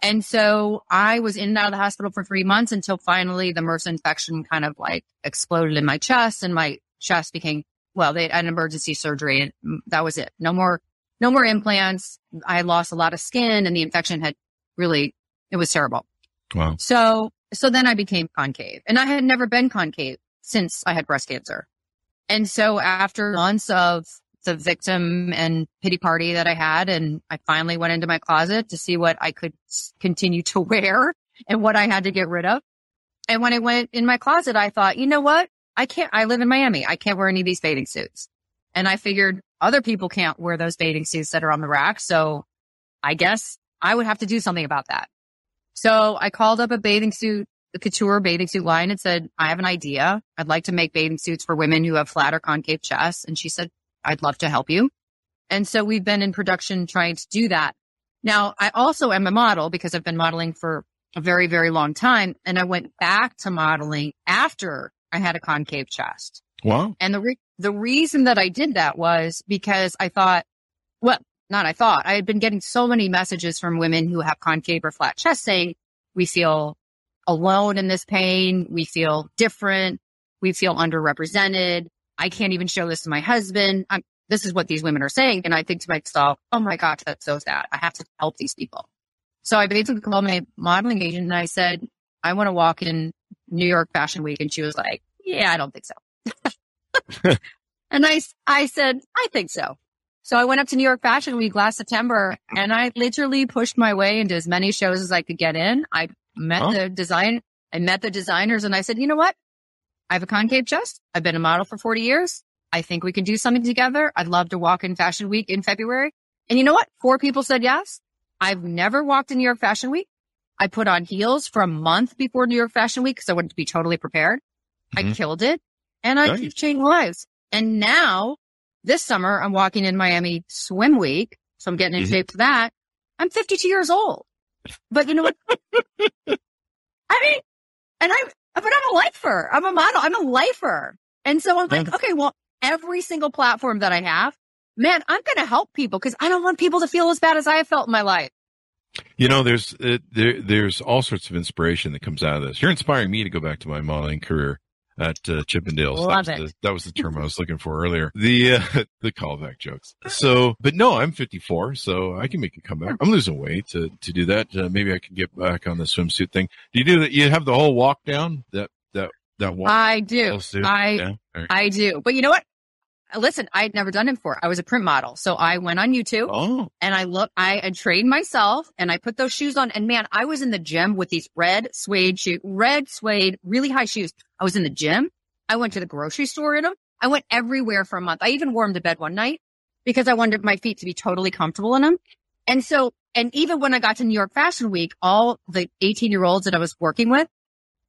And 0.02 0.26
so 0.26 0.84
I 0.90 1.20
was 1.20 1.38
in 1.38 1.50
and 1.50 1.58
out 1.58 1.68
of 1.68 1.72
the 1.72 1.78
hospital 1.78 2.12
for 2.12 2.24
three 2.24 2.44
months 2.44 2.72
until 2.72 2.98
finally 2.98 3.54
the 3.54 3.62
MRSA 3.62 3.88
infection 3.88 4.44
kind 4.44 4.66
of 4.66 4.74
like 4.80 5.06
exploded 5.24 5.78
in 5.78 5.86
my 5.86 6.00
chest 6.00 6.42
and 6.42 6.56
my 6.56 6.80
chest 7.00 7.32
became, 7.32 7.64
well, 7.94 8.12
they 8.12 8.24
had 8.24 8.32
an 8.32 8.48
emergency 8.48 8.96
surgery 8.96 9.54
and 9.64 9.82
that 9.86 10.04
was 10.04 10.18
it. 10.18 10.32
No 10.40 10.52
more, 10.52 10.82
no 11.22 11.30
more 11.30 11.46
implants. 11.46 12.18
I 12.44 12.64
lost 12.64 12.92
a 12.92 12.96
lot 12.96 13.14
of 13.14 13.20
skin 13.20 13.68
and 13.68 13.76
the 13.76 13.84
infection 13.84 14.20
had 14.20 14.34
really, 14.78 15.14
it 15.52 15.58
was 15.58 15.72
terrible. 15.72 16.08
Wow. 16.56 16.76
So 16.80 17.30
so 17.54 17.70
then 17.70 17.88
I 17.88 17.94
became 17.94 18.30
concave 18.36 18.82
and 18.86 19.00
I 19.00 19.06
had 19.06 19.24
never 19.24 19.48
been 19.48 19.70
concave 19.70 20.18
since 20.42 20.84
I 20.86 20.94
had 20.94 21.08
breast 21.08 21.28
cancer. 21.28 21.68
And 22.30 22.50
so 22.50 22.80
after 22.80 23.32
months 23.32 23.70
of 23.70 24.06
the 24.46 24.56
victim 24.56 25.32
and 25.34 25.68
pity 25.82 25.98
party 25.98 26.34
that 26.34 26.48
I 26.48 26.54
had, 26.54 26.90
and 26.90 27.22
I 27.30 27.38
finally 27.46 27.78
went 27.78 27.94
into 27.94 28.08
my 28.08 28.20
closet 28.20 28.70
to 28.70 28.78
see 28.78 28.98
what 28.98 29.18
I 29.22 29.32
could 29.32 29.54
continue 30.00 30.42
to 30.44 30.60
wear 30.62 31.14
and 31.48 31.62
what 31.62 31.76
I 31.76 31.88
had 31.88 32.04
to 32.06 32.12
get 32.12 32.28
rid 32.28 32.46
of. 32.46 32.62
And 33.30 33.42
when 33.42 33.54
I 33.54 33.60
went 33.60 33.90
in 33.94 34.06
my 34.06 34.18
closet, 34.18 34.56
I 34.56 34.70
thought, 34.70 34.98
you 34.98 35.08
know 35.08 35.22
what? 35.22 35.50
I 35.76 35.86
can't, 35.86 36.10
I 36.14 36.26
live 36.26 36.42
in 36.42 36.48
Miami. 36.48 36.86
I 36.86 36.98
can't 36.98 37.18
wear 37.18 37.30
any 37.30 37.40
of 37.40 37.46
these 37.46 37.62
bathing 37.62 37.86
suits. 37.86 38.28
And 38.76 38.88
I 38.88 38.98
figured 38.98 39.42
other 39.62 39.82
people 39.82 40.10
can't 40.10 40.40
wear 40.40 40.58
those 40.58 40.76
bathing 40.76 41.06
suits 41.06 41.32
that 41.32 41.44
are 41.44 41.52
on 41.52 41.62
the 41.62 41.68
rack. 41.68 42.00
So 42.00 42.46
I 43.02 43.14
guess 43.14 43.58
I 43.82 43.96
would 43.96 44.06
have 44.06 44.20
to 44.20 44.26
do 44.26 44.40
something 44.40 44.66
about 44.66 44.88
that. 44.88 45.10
So 45.74 46.18
I 46.20 46.30
called 46.30 46.60
up 46.60 46.72
a 46.72 46.78
bathing 46.78 47.12
suit, 47.12 47.48
the 47.74 47.80
couture 47.80 48.20
bathing 48.20 48.48
suit 48.48 48.64
line 48.64 48.92
and 48.92 49.00
said, 49.00 49.30
I 49.38 49.50
have 49.50 49.60
an 49.60 49.66
idea. 49.66 50.22
I'd 50.38 50.48
like 50.48 50.66
to 50.66 50.72
make 50.72 50.94
bathing 50.94 51.18
suits 51.18 51.44
for 51.44 51.56
women 51.56 51.84
who 51.84 51.96
have 51.96 52.10
flat 52.10 52.34
or 52.34 52.40
concave 52.40 52.82
chests. 52.82 53.26
And 53.26 53.38
she 53.38 53.50
said, 53.50 53.70
I'd 54.04 54.22
love 54.22 54.38
to 54.40 54.50
help 54.50 54.70
you. 54.70 54.90
And 55.50 55.68
so 55.68 55.84
we've 55.84 56.04
been 56.04 56.22
in 56.22 56.34
production 56.34 56.88
trying 56.88 57.16
to 57.16 57.28
do 57.30 57.50
that. 57.50 57.76
Now 58.24 58.54
I 58.60 58.72
also 58.74 59.12
am 59.12 59.28
a 59.28 59.32
model 59.32 59.70
because 59.70 59.94
I've 59.94 60.04
been 60.04 60.18
modeling 60.18 60.54
for 60.54 60.86
a 61.16 61.22
very, 61.22 61.48
very 61.48 61.70
long 61.70 61.94
time. 61.94 62.36
And 62.46 62.58
I 62.58 62.64
went 62.64 62.96
back 63.00 63.36
to 63.38 63.52
modeling 63.52 64.14
after 64.26 64.92
I 65.12 65.20
had 65.20 65.36
a 65.36 65.40
concave 65.40 65.90
chest. 65.90 66.42
Wow. 66.64 66.96
And 67.00 67.14
the, 67.14 67.22
re- 67.22 67.40
the 67.60 67.72
reason 67.72 68.24
that 68.24 68.38
I 68.38 68.50
did 68.50 68.76
that 68.76 68.98
was 68.98 69.44
because 69.48 69.96
I 70.00 70.10
thought, 70.10 70.46
well, 71.02 71.20
not 71.50 71.66
I 71.66 71.74
thought. 71.74 72.06
I 72.06 72.14
had 72.14 72.26
been 72.26 72.40
getting 72.40 72.62
so 72.62 72.88
many 72.88 73.10
messages 73.10 73.60
from 73.60 73.78
women 73.78 74.08
who 74.08 74.22
have 74.22 74.40
concave 74.40 74.86
or 74.86 74.92
flat 74.92 75.18
chest 75.18 75.44
saying, 75.44 75.76
we 76.16 76.26
feel 76.26 76.78
alone 77.28 77.78
in 77.78 77.88
this 77.88 78.06
pain. 78.06 78.68
We 78.70 78.86
feel 78.86 79.30
different. 79.38 80.00
We 80.42 80.54
feel 80.54 80.76
underrepresented. 80.76 81.88
I 82.18 82.30
can't 82.30 82.54
even 82.54 82.68
show 82.68 82.88
this 82.88 83.02
to 83.02 83.10
my 83.10 83.20
husband. 83.20 83.86
I'm, 83.90 84.04
this 84.30 84.46
is 84.46 84.54
what 84.54 84.68
these 84.68 84.84
women 84.84 85.02
are 85.02 85.10
saying. 85.10 85.42
And 85.46 85.54
I 85.54 85.64
think 85.64 85.82
to 85.82 85.90
myself, 85.90 86.40
oh 86.52 86.60
my 86.60 86.78
gosh, 86.78 87.00
that's 87.06 87.26
so 87.26 87.40
sad. 87.40 87.66
I 87.72 87.78
have 87.78 87.94
to 87.94 88.06
help 88.20 88.38
these 88.38 88.54
people. 88.54 88.88
So 89.42 89.58
I 89.58 89.68
basically 89.68 90.02
called 90.02 90.24
my 90.24 90.46
modeling 90.56 91.02
agent 91.02 91.24
and 91.24 91.34
I 91.34 91.46
said, 91.46 91.86
I 92.24 92.34
want 92.34 92.48
to 92.48 92.54
walk 92.54 92.82
in 92.82 93.12
New 93.50 93.68
York 93.68 93.90
Fashion 93.94 94.24
Week. 94.24 94.40
And 94.40 94.52
she 94.52 94.62
was 94.62 94.78
like, 94.78 95.02
yeah, 95.24 95.52
I 95.52 95.58
don't 95.58 95.74
think 95.74 95.86
so. 95.86 97.36
and 97.92 98.06
I, 98.06 98.22
I 98.48 98.68
said, 98.68 99.02
I 99.16 99.28
think 99.32 99.50
so. 99.50 99.78
So 100.24 100.38
I 100.38 100.46
went 100.46 100.62
up 100.62 100.70
to 100.70 100.78
New 100.78 100.84
York 100.84 101.02
Fashion 101.02 101.36
Week 101.36 101.54
last 101.54 101.78
September 101.78 102.38
and 102.56 102.74
I 102.74 102.94
literally 102.96 103.46
pushed 103.46 103.78
my 103.78 103.94
way 103.94 104.22
into 104.22 104.36
as 104.36 104.48
many 104.48 104.72
shows 104.72 105.02
as 105.02 105.12
I 105.12 105.22
could 105.22 105.38
get 105.38 105.58
in. 105.58 105.86
I 105.92 106.08
met 106.34 106.62
huh? 106.62 106.72
the 106.72 106.90
design, 106.90 107.42
I 107.74 107.80
met 107.80 108.02
the 108.02 108.10
designers 108.10 108.64
and 108.64 108.74
I 108.74 108.82
said, 108.82 108.98
you 108.98 109.08
know 109.08 109.18
what? 109.18 109.36
I 110.10 110.14
have 110.14 110.24
a 110.24 110.28
concave 110.28 110.66
chest. 110.66 111.02
I've 111.14 111.24
been 111.24 111.36
a 111.36 111.40
model 111.40 111.66
for 111.66 111.78
40 111.78 112.02
years. 112.02 112.42
I 112.72 112.82
think 112.82 113.04
we 113.04 113.12
can 113.12 113.26
do 113.26 113.36
something 113.36 113.64
together. 113.64 114.14
I'd 114.16 114.30
love 114.30 114.50
to 114.50 114.58
walk 114.58 114.86
in 114.86 114.96
Fashion 114.96 115.28
Week 115.28 115.50
in 115.50 115.62
February. 115.62 116.14
And 116.50 116.58
you 116.58 116.64
know 116.64 116.74
what? 116.74 116.88
Four 117.02 117.18
people 117.18 117.44
said 117.44 117.62
yes. 117.62 118.00
I've 118.40 118.64
never 118.64 119.04
walked 119.04 119.32
in 119.32 119.38
New 119.38 119.44
York 119.44 119.60
Fashion 119.60 119.92
Week. 119.92 120.08
I 120.58 120.68
put 120.68 120.88
on 120.88 121.04
heels 121.04 121.48
for 121.48 121.62
a 121.62 121.68
month 121.68 122.16
before 122.16 122.48
New 122.48 122.56
York 122.56 122.72
Fashion 122.72 123.04
Week 123.04 123.18
because 123.18 123.28
I 123.28 123.34
wanted 123.34 123.50
to 123.50 123.56
be 123.56 123.66
totally 123.66 123.98
prepared. 123.98 124.40
Mm-hmm. 124.96 125.10
I 125.10 125.14
killed 125.14 125.42
it 125.42 125.60
and 126.02 126.18
I 126.18 126.28
nice. 126.28 126.54
changed 126.54 126.82
lives. 126.82 127.28
And 127.52 127.80
now 127.80 128.38
this 128.84 129.04
summer, 129.04 129.42
I'm 129.42 129.54
walking 129.54 129.86
in 129.86 129.98
Miami 129.98 130.44
Swim 130.48 130.98
Week. 130.98 131.38
So 131.58 131.72
I'm 131.72 131.78
getting 131.78 131.98
in 131.98 132.04
mm-hmm. 132.04 132.12
shape 132.12 132.32
for 132.32 132.38
that. 132.38 132.74
I'm 133.20 133.30
52 133.30 133.68
years 133.68 133.90
old. 133.90 134.26
But 134.92 135.08
you 135.08 135.14
know 135.14 135.24
what? 135.24 135.36
I 136.28 137.20
mean, 137.22 137.40
and 138.02 138.12
I'm, 138.12 138.28
but 138.56 138.66
I'm 138.66 138.94
a 138.94 138.96
lifer. 138.96 139.50
I'm 139.52 139.66
a 139.66 139.72
model. 139.72 140.02
I'm 140.04 140.16
a 140.16 140.30
lifer. 140.30 140.96
And 141.26 141.42
so 141.42 141.60
I'm 141.60 141.68
like, 141.70 141.94
okay, 141.94 142.14
well, 142.14 142.34
every 142.62 143.02
single 143.02 143.32
platform 143.32 143.80
that 143.80 143.92
I 143.92 144.02
have, 144.02 144.36
man, 144.76 145.02
I'm 145.08 145.22
going 145.22 145.38
to 145.38 145.46
help 145.46 145.72
people 145.74 146.00
because 146.00 146.16
I 146.20 146.30
don't 146.30 146.44
want 146.44 146.60
people 146.60 146.82
to 146.82 146.88
feel 146.88 147.10
as 147.10 147.20
bad 147.20 147.38
as 147.38 147.48
I 147.48 147.56
have 147.56 147.68
felt 147.68 147.88
in 147.88 147.92
my 147.92 148.02
life. 148.02 148.32
You 149.18 149.28
know, 149.28 149.42
there's 149.42 149.74
uh, 149.76 149.98
there 150.12 150.40
there's 150.40 150.80
all 150.80 151.02
sorts 151.02 151.30
of 151.30 151.36
inspiration 151.36 151.94
that 151.94 152.02
comes 152.02 152.24
out 152.24 152.36
of 152.36 152.44
this. 152.44 152.62
You're 152.62 152.70
inspiring 152.70 153.10
me 153.10 153.24
to 153.24 153.30
go 153.30 153.40
back 153.40 153.60
to 153.60 153.68
my 153.68 153.82
modeling 153.82 154.20
career 154.20 154.60
at 155.00 155.18
uh, 155.28 155.44
Chippendales. 155.44 155.98
Love 155.98 156.26
that 156.26 156.40
it. 156.40 156.48
The, 156.48 156.54
that 156.64 156.74
was 156.74 156.84
the 156.84 156.92
term 156.92 157.18
I 157.18 157.22
was 157.24 157.40
looking 157.40 157.58
for 157.58 157.84
earlier. 157.84 158.12
The 158.24 158.54
uh, 158.56 158.84
the 159.02 159.12
callback 159.12 159.58
jokes. 159.60 159.96
So, 160.08 160.56
but 160.62 160.76
no, 160.76 160.98
I'm 160.98 161.12
54, 161.12 161.76
so 161.76 162.16
I 162.18 162.28
can 162.28 162.40
make 162.40 162.56
a 162.56 162.62
comeback. 162.62 162.96
I'm 163.02 163.12
losing 163.12 163.38
weight 163.38 163.68
to 163.70 163.90
to 163.90 164.14
do 164.14 164.26
that. 164.26 164.56
Uh, 164.56 164.70
maybe 164.70 164.94
I 164.94 165.00
can 165.00 165.16
get 165.16 165.36
back 165.38 165.68
on 165.68 165.78
the 165.78 165.84
swimsuit 165.84 166.32
thing. 166.32 166.48
Do 166.72 166.80
you 166.80 166.86
do 166.86 167.00
that? 167.02 167.12
You 167.12 167.30
have 167.30 167.44
the 167.44 167.54
whole 167.54 167.76
walk 167.76 168.04
down 168.06 168.46
that 168.54 168.70
that 168.94 169.12
that 169.40 169.56
walk. 169.56 169.70
I 169.70 170.00
do. 170.00 170.40
I 170.64 170.90
yeah? 170.92 171.12
right. 171.36 171.48
I 171.50 171.70
do. 171.70 172.02
But 172.04 172.14
you 172.14 172.22
know 172.22 172.30
what? 172.30 172.46
Listen, 173.18 173.50
I 173.54 173.64
had 173.64 173.74
never 173.74 173.92
done 173.92 174.08
it 174.10 174.16
before. 174.16 174.40
I 174.42 174.48
was 174.48 174.60
a 174.60 174.64
print 174.64 174.86
model. 174.86 175.16
So 175.16 175.36
I 175.36 175.58
went 175.58 175.80
on 175.80 175.94
YouTube 175.94 176.30
oh. 176.32 176.70
and 176.82 176.96
I 176.96 177.04
look, 177.04 177.32
I 177.38 177.58
had 177.58 177.76
trained 177.76 178.10
myself 178.10 178.70
and 178.78 178.92
I 178.92 178.98
put 178.98 179.18
those 179.18 179.34
shoes 179.34 179.58
on. 179.58 179.72
And 179.72 179.88
man, 179.88 180.08
I 180.12 180.26
was 180.26 180.42
in 180.42 180.52
the 180.52 180.60
gym 180.60 180.96
with 180.96 181.10
these 181.10 181.30
red 181.36 181.70
suede 181.74 182.20
shoes, 182.20 182.40
red 182.44 182.90
suede, 182.90 183.40
really 183.44 183.70
high 183.70 183.86
shoes. 183.86 184.14
I 184.40 184.44
was 184.44 184.56
in 184.56 184.64
the 184.64 184.70
gym. 184.70 185.10
I 185.50 185.58
went 185.58 185.74
to 185.74 185.80
the 185.80 185.86
grocery 185.86 186.26
store 186.26 186.56
in 186.56 186.64
them. 186.64 186.74
I 187.02 187.08
went 187.08 187.26
everywhere 187.30 187.86
for 187.86 187.98
a 187.98 188.02
month. 188.02 188.22
I 188.24 188.30
even 188.30 188.54
wore 188.54 188.66
them 188.66 188.74
to 188.74 188.82
bed 188.82 189.00
one 189.00 189.16
night 189.16 189.42
because 189.86 190.08
I 190.08 190.14
wanted 190.14 190.44
my 190.44 190.58
feet 190.58 190.80
to 190.80 190.86
be 190.86 190.94
totally 190.94 191.32
comfortable 191.32 191.76
in 191.76 191.82
them. 191.82 191.98
And 192.48 192.64
so, 192.64 192.94
and 193.16 193.34
even 193.36 193.60
when 193.60 193.74
I 193.74 193.80
got 193.80 193.98
to 193.98 194.04
New 194.04 194.14
York 194.14 194.34
Fashion 194.34 194.72
Week, 194.72 194.94
all 195.02 195.40
the 195.48 195.70
18 195.82 196.12
year 196.12 196.24
olds 196.24 196.46
that 196.46 196.56
I 196.56 196.60
was 196.60 196.76
working 196.80 197.10
with, 197.10 197.28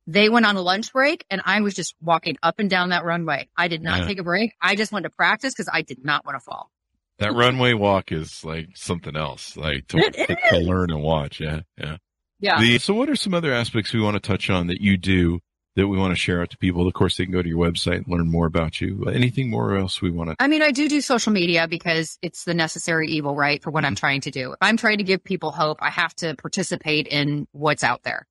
they 0.07 0.29
went 0.29 0.47
on 0.47 0.57
a 0.57 0.63
lunch 0.63 0.93
break 0.93 1.25
and 1.31 1.41
I 1.45 1.61
was 1.61 1.75
just 1.75 1.95
walking 2.01 2.37
up 2.43 2.59
and 2.59 2.69
down 2.69 2.91
that 2.91 3.05
runway. 3.05 3.49
I 3.57 3.69
did 3.69 3.83
not 3.83 4.01
yeah. 4.01 4.07
take 4.07 4.19
a 4.19 4.25
break. 4.25 4.53
I 4.61 4.77
just 4.77 4.93
wanted 4.93 5.09
to 5.09 5.17
practice 5.17 5.55
because 5.55 5.71
I 5.73 5.83
did 5.83 6.05
not 6.05 6.27
want 6.27 6.37
to 6.37 6.41
fall. 6.41 6.71
That 7.19 7.33
runway 7.33 7.75
walk 7.75 8.13
is 8.13 8.45
like 8.45 8.71
something 8.75 9.17
else, 9.17 9.57
like 9.57 9.87
to, 9.89 10.11
to, 10.11 10.37
to 10.51 10.59
learn 10.59 10.91
and 10.91 11.03
watch. 11.03 11.41
Yeah. 11.41 11.61
Yeah. 11.79 11.97
Yeah. 12.41 12.61
The, 12.61 12.79
so 12.79 12.93
what 12.93 13.09
are 13.09 13.17
some 13.17 13.35
other 13.35 13.53
aspects 13.53 13.95
we 13.95 14.01
want 14.01 14.15
to 14.15 14.21
touch 14.21 14.51
on 14.51 14.67
that 14.67 14.81
you 14.81 14.97
do 14.97 15.39
that 15.77 15.89
we 15.89 15.97
want 15.97 16.13
to 16.13 16.21
share 16.21 16.43
out 16.43 16.51
to 16.51 16.59
people? 16.59 16.87
Of 16.87 16.93
course, 16.93 17.17
they 17.17 17.25
can 17.25 17.33
go 17.33 17.41
to 17.41 17.49
your 17.49 17.59
website 17.59 17.99
and 17.99 18.09
learn 18.09 18.31
more 18.31 18.47
about 18.47 18.81
you. 18.81 19.05
Anything 19.05 19.49
more 19.49 19.77
else 19.77 20.03
we 20.03 20.11
want 20.11 20.31
to? 20.31 20.37
I 20.39 20.49
mean, 20.49 20.61
I 20.61 20.73
do 20.73 20.89
do 20.89 21.01
social 21.01 21.33
media 21.33 21.69
because 21.69 22.19
it's 22.21 22.45
the 22.45 22.53
necessary 22.53 23.09
evil, 23.09 23.35
right? 23.35 23.63
For 23.63 23.71
what 23.71 23.85
I'm 23.85 23.95
mm-hmm. 23.95 24.01
trying 24.01 24.21
to 24.23 24.31
do. 24.31 24.53
If 24.53 24.59
I'm 24.61 24.77
trying 24.77 24.99
to 24.99 25.05
give 25.05 25.23
people 25.23 25.53
hope, 25.53 25.79
I 25.81 25.91
have 25.91 26.15
to 26.17 26.35
participate 26.35 27.07
in 27.07 27.47
what's 27.53 27.85
out 27.85 28.03
there. 28.03 28.27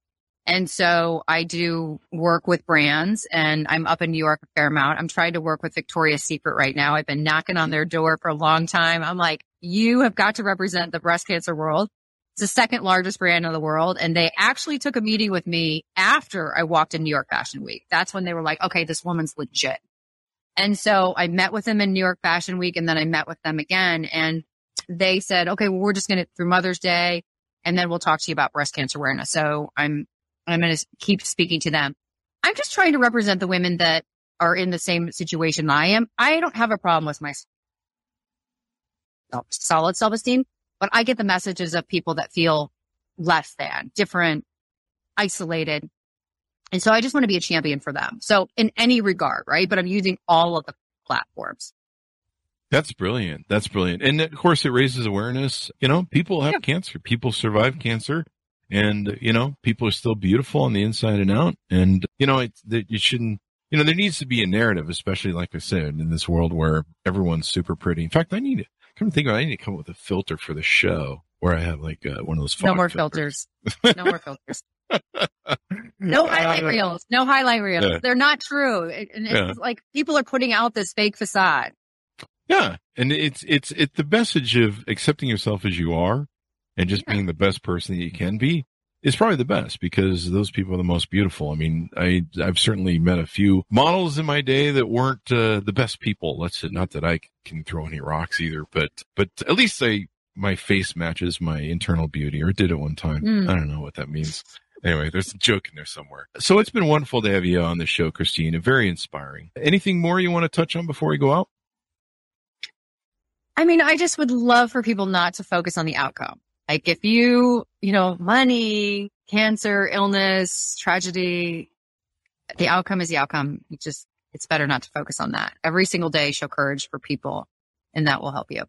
And 0.46 0.70
so 0.70 1.24
I 1.28 1.44
do 1.44 2.00
work 2.12 2.48
with 2.48 2.66
brands 2.66 3.26
and 3.32 3.66
I'm 3.70 3.88
up 3.88 4.02
in 4.02 4.12
New 4.12 4.18
York 4.18 4.42
a 4.44 4.48
fair 4.56 4.68
amount. 4.68 5.00
I'm 5.00 5.08
trying 5.08 5.34
to 5.34 5.42
work 5.42 5.64
with 5.64 5.74
Victoria's 5.74 6.24
Secret 6.24 6.56
right 6.56 6.76
now. 6.76 6.96
I've 6.96 7.06
been 7.06 7.24
knocking 7.24 7.56
on 7.56 7.70
their 7.70 7.86
door 7.86 8.18
for 8.22 8.28
a 8.28 8.34
long 8.34 8.68
time. 8.68 9.04
I'm 9.04 9.18
like, 9.18 9.42
you 9.62 10.02
have 10.02 10.16
got 10.16 10.36
to 10.36 10.44
represent 10.44 10.92
the 10.92 11.00
breast 11.00 11.28
cancer 11.28 11.56
world. 11.56 11.88
It's 12.34 12.42
the 12.42 12.48
second 12.48 12.84
largest 12.84 13.20
brand 13.20 13.46
in 13.46 13.54
the 13.54 13.60
world. 13.60 13.98
And 14.00 14.16
they 14.16 14.32
actually 14.38 14.80
took 14.80 14.98
a 14.98 15.02
meeting 15.02 15.32
with 15.32 15.48
me 15.48 15.86
after 15.96 16.54
I 16.58 16.64
walked 16.64 16.94
in 16.94 17.04
New 17.04 17.12
York 17.12 17.28
Fashion 17.30 17.64
Week. 17.64 17.86
That's 17.90 18.14
when 18.14 18.26
they 18.26 18.34
were 18.34 18.42
like, 18.42 18.62
okay, 18.62 18.84
this 18.84 19.04
woman's 19.04 19.36
legit. 19.38 19.80
And 20.58 20.78
so 20.78 21.14
I 21.16 21.28
met 21.28 21.54
with 21.54 21.64
them 21.66 21.80
in 21.80 21.94
New 21.94 22.00
York 22.00 22.20
Fashion 22.22 22.58
Week 22.58 22.76
and 22.76 22.88
then 22.88 22.98
I 22.98 23.06
met 23.06 23.28
with 23.28 23.42
them 23.44 23.60
again 23.60 24.06
and 24.06 24.44
they 24.90 25.20
said, 25.20 25.48
okay, 25.48 25.70
well, 25.70 25.80
we're 25.80 25.94
just 25.94 26.08
going 26.08 26.20
to, 26.20 26.28
through 26.36 26.50
Mother's 26.50 26.80
Day, 26.80 27.24
and 27.64 27.78
then 27.78 27.90
we'll 27.90 28.00
talk 28.00 28.20
to 28.20 28.32
you 28.32 28.34
about 28.34 28.52
breast 28.52 28.76
cancer 28.76 28.98
awareness. 28.98 29.30
So 29.30 29.72
I'm, 29.78 30.08
I'm 30.48 30.60
going 30.60 30.76
to 30.76 30.86
keep 31.00 31.22
speaking 31.22 31.60
to 31.62 31.72
them. 31.72 31.96
I'm 32.44 32.56
just 32.56 32.74
trying 32.74 32.94
to 32.94 33.00
represent 33.00 33.40
the 33.40 33.48
women 33.48 33.78
that 33.78 34.04
are 34.40 34.56
in 34.56 34.70
the 34.70 34.80
same 34.80 35.12
situation 35.12 35.70
I 35.70 35.88
am. 35.88 36.10
I 36.18 36.40
don't 36.40 36.56
have 36.56 36.72
a 36.72 36.78
problem 36.78 37.06
with 37.06 37.22
my 37.22 37.34
solid 39.50 39.96
self-esteem, 39.96 40.44
but 40.80 40.90
I 40.92 41.04
get 41.04 41.18
the 41.18 41.24
messages 41.24 41.74
of 41.74 41.88
people 41.88 42.16
that 42.16 42.32
feel 42.34 42.72
less 43.18 43.56
than, 43.58 43.92
different, 43.96 44.46
isolated. 45.16 45.90
And 46.72 46.82
so 46.82 46.92
I 46.92 47.02
just 47.02 47.14
want 47.14 47.24
to 47.24 47.28
be 47.28 47.38
a 47.38 47.42
champion 47.42 47.80
for 47.80 47.94
them. 47.94 48.18
So 48.20 48.48
in 48.58 48.72
any 48.76 49.00
regard, 49.02 49.44
right? 49.48 49.70
But 49.70 49.80
I'm 49.80 49.88
using 49.88 50.18
all 50.28 50.58
of 50.58 50.66
the 50.66 50.74
platforms. 51.06 51.74
That's 52.72 52.92
brilliant. 52.92 53.46
That's 53.48 53.68
brilliant. 53.68 54.02
And 54.02 54.20
of 54.20 54.34
course, 54.34 54.66
it 54.66 54.72
raises 54.72 55.06
awareness. 55.06 55.70
You 55.80 55.88
know, 55.88 56.04
people 56.10 56.42
have 56.42 56.54
yeah. 56.54 56.60
cancer. 56.60 56.98
People 56.98 57.32
survive 57.32 57.78
cancer. 57.78 58.26
And, 58.72 59.18
you 59.22 59.34
know, 59.34 59.56
people 59.62 59.88
are 59.88 59.92
still 59.92 60.16
beautiful 60.16 60.64
on 60.64 60.74
the 60.74 60.84
inside 60.84 61.20
and 61.20 61.32
out. 61.32 61.56
And, 61.70 62.06
you 62.18 62.26
know, 62.26 62.40
it's 62.40 62.62
that 62.64 62.90
you 62.90 62.98
shouldn't, 62.98 63.40
you 63.70 63.78
know, 63.78 63.84
there 63.84 63.96
needs 63.96 64.20
to 64.20 64.26
be 64.26 64.42
a 64.44 64.48
narrative, 64.48 64.90
especially 64.90 65.32
like 65.32 65.54
I 65.54 65.60
said, 65.60 66.00
in 66.00 66.10
this 66.10 66.28
world 66.28 66.54
where 66.54 66.84
everyone's 67.06 67.48
super 67.48 67.76
pretty. 67.76 68.04
In 68.04 68.10
fact, 68.10 68.34
I 68.34 68.40
need 68.40 68.60
to 68.60 68.66
come 68.96 69.12
think 69.12 69.28
about 69.28 69.38
it. 69.38 69.42
I 69.42 69.46
need 69.46 69.58
to 69.58 69.64
come 69.64 69.76
up 69.76 69.80
with 69.80 69.90
a 69.90 69.94
filter 69.94 70.38
for 70.38 70.54
the 70.54 70.62
show 70.62 71.24
where 71.40 71.56
I 71.56 71.60
have 71.60 71.82
like 71.82 72.06
uh, 72.06 72.24
one 72.24 72.38
of 72.38 72.44
those. 72.44 72.62
No 72.64 72.74
more 72.74 72.90
filters. 72.90 73.48
filters. 73.84 73.98
no 73.98 74.06
more 74.06 74.20
filters. 74.20 74.64
no 76.00 76.28
highlight 76.28 76.64
reels. 76.64 77.06
No 77.10 77.26
highlight 77.26 77.62
reels. 77.62 77.86
Yeah. 77.86 78.00
They're 78.02 78.16
not 78.16 78.40
true. 78.40 78.90
And 78.90 79.28
it's 79.28 79.34
yeah. 79.34 79.54
like 79.58 79.82
people 79.94 80.18
are 80.18 80.24
putting 80.24 80.54
out 80.54 80.74
this 80.74 80.94
fake 80.94 81.18
facade. 81.18 81.74
Yeah, 82.48 82.78
and 82.98 83.12
it's 83.12 83.44
it's 83.48 83.72
it's 83.72 83.96
the 83.96 84.04
message 84.04 84.58
of 84.58 84.84
accepting 84.88 85.30
yourself 85.30 85.66
as 85.66 85.78
you 85.80 85.94
are, 85.94 86.28
and 86.78 86.90
just 86.90 87.04
yeah. 87.08 87.14
being 87.14 87.26
the 87.26 87.34
best 87.34 87.64
person 87.64 87.96
that 87.96 88.04
you 88.04 88.12
can 88.12 88.38
be 88.38 88.66
is 89.04 89.16
probably 89.16 89.36
the 89.36 89.46
best 89.46 89.80
because 89.80 90.32
those 90.32 90.50
people 90.50 90.74
are 90.74 90.78
the 90.78 90.84
most 90.84 91.10
beautiful. 91.10 91.52
I 91.52 91.56
mean, 91.56 91.90
I 91.96 92.26
I've 92.42 92.58
certainly 92.58 93.00
met 93.00 93.20
a 93.20 93.26
few 93.26 93.64
models 93.70 94.18
in 94.18 94.26
my 94.26 94.42
day 94.42 94.72
that 94.72 94.90
weren't 94.90 95.32
uh, 95.32 95.60
the 95.60 95.74
best 95.74 96.00
people. 96.00 96.40
Let's 96.40 96.58
say 96.58 96.70
not 96.72 96.92
that 96.92 97.04
I 97.04 97.20
can 97.46 97.64
throw 97.64 97.86
any 97.86 98.00
rocks 98.00 98.40
either, 98.40 98.66
but 98.72 98.92
but 99.16 99.30
at 99.42 99.56
least 99.56 99.82
I 99.84 100.08
my 100.36 100.56
face 100.56 100.96
matches 100.96 101.40
my 101.40 101.60
internal 101.60 102.08
beauty, 102.08 102.42
or 102.42 102.52
did 102.52 102.72
at 102.72 102.80
one 102.80 102.96
time. 102.96 103.24
Mm. 103.24 103.50
I 103.50 103.56
don't 103.56 103.70
know 103.70 103.82
what 103.82 103.96
that 103.96 104.10
means. 104.10 104.44
Anyway, 104.84 105.10
there's 105.10 105.34
a 105.34 105.38
joke 105.38 105.70
in 105.70 105.76
there 105.76 105.86
somewhere. 105.86 106.28
So 106.40 106.60
it's 106.60 106.70
been 106.70 106.88
wonderful 106.88 107.22
to 107.22 107.32
have 107.32 107.46
you 107.46 107.62
on 107.62 107.78
the 107.78 107.86
show, 107.86 108.12
Christine. 108.12 108.60
Very 108.60 108.90
inspiring. 108.90 109.52
Anything 109.56 110.00
more 110.00 110.20
you 110.20 110.30
want 110.30 110.44
to 110.44 110.50
touch 110.50 110.76
on 110.76 110.88
before 110.88 111.10
we 111.10 111.18
go 111.18 111.32
out? 111.32 111.48
I 113.56 113.66
mean, 113.66 113.82
I 113.82 113.96
just 113.96 114.18
would 114.18 114.32
love 114.32 114.72
for 114.72 114.82
people 114.82 115.06
not 115.06 115.36
to 115.36 115.44
focus 115.44 115.78
on 115.78 115.86
the 115.86 115.96
outcome. 115.96 116.42
Like 116.70 116.88
if 116.88 117.04
you, 117.04 117.66
you 117.82 117.92
know, 117.92 118.16
money, 118.20 119.12
cancer, 119.30 119.88
illness, 119.92 120.78
tragedy, 120.80 121.70
the 122.58 122.68
outcome 122.68 123.02
is 123.02 123.10
the 123.10 123.18
outcome. 123.18 123.60
You 123.70 123.78
just, 123.78 124.08
it's 124.34 124.48
better 124.48 124.66
not 124.66 124.84
to 124.84 124.90
focus 124.92 125.20
on 125.20 125.32
that. 125.32 125.54
Every 125.64 125.86
single 125.86 126.10
day, 126.10 126.32
show 126.32 126.48
courage 126.48 126.90
for 126.90 127.00
people 127.00 127.48
and 127.94 128.08
that 128.08 128.22
will 128.22 128.32
help 128.32 128.48
you. 128.50 128.64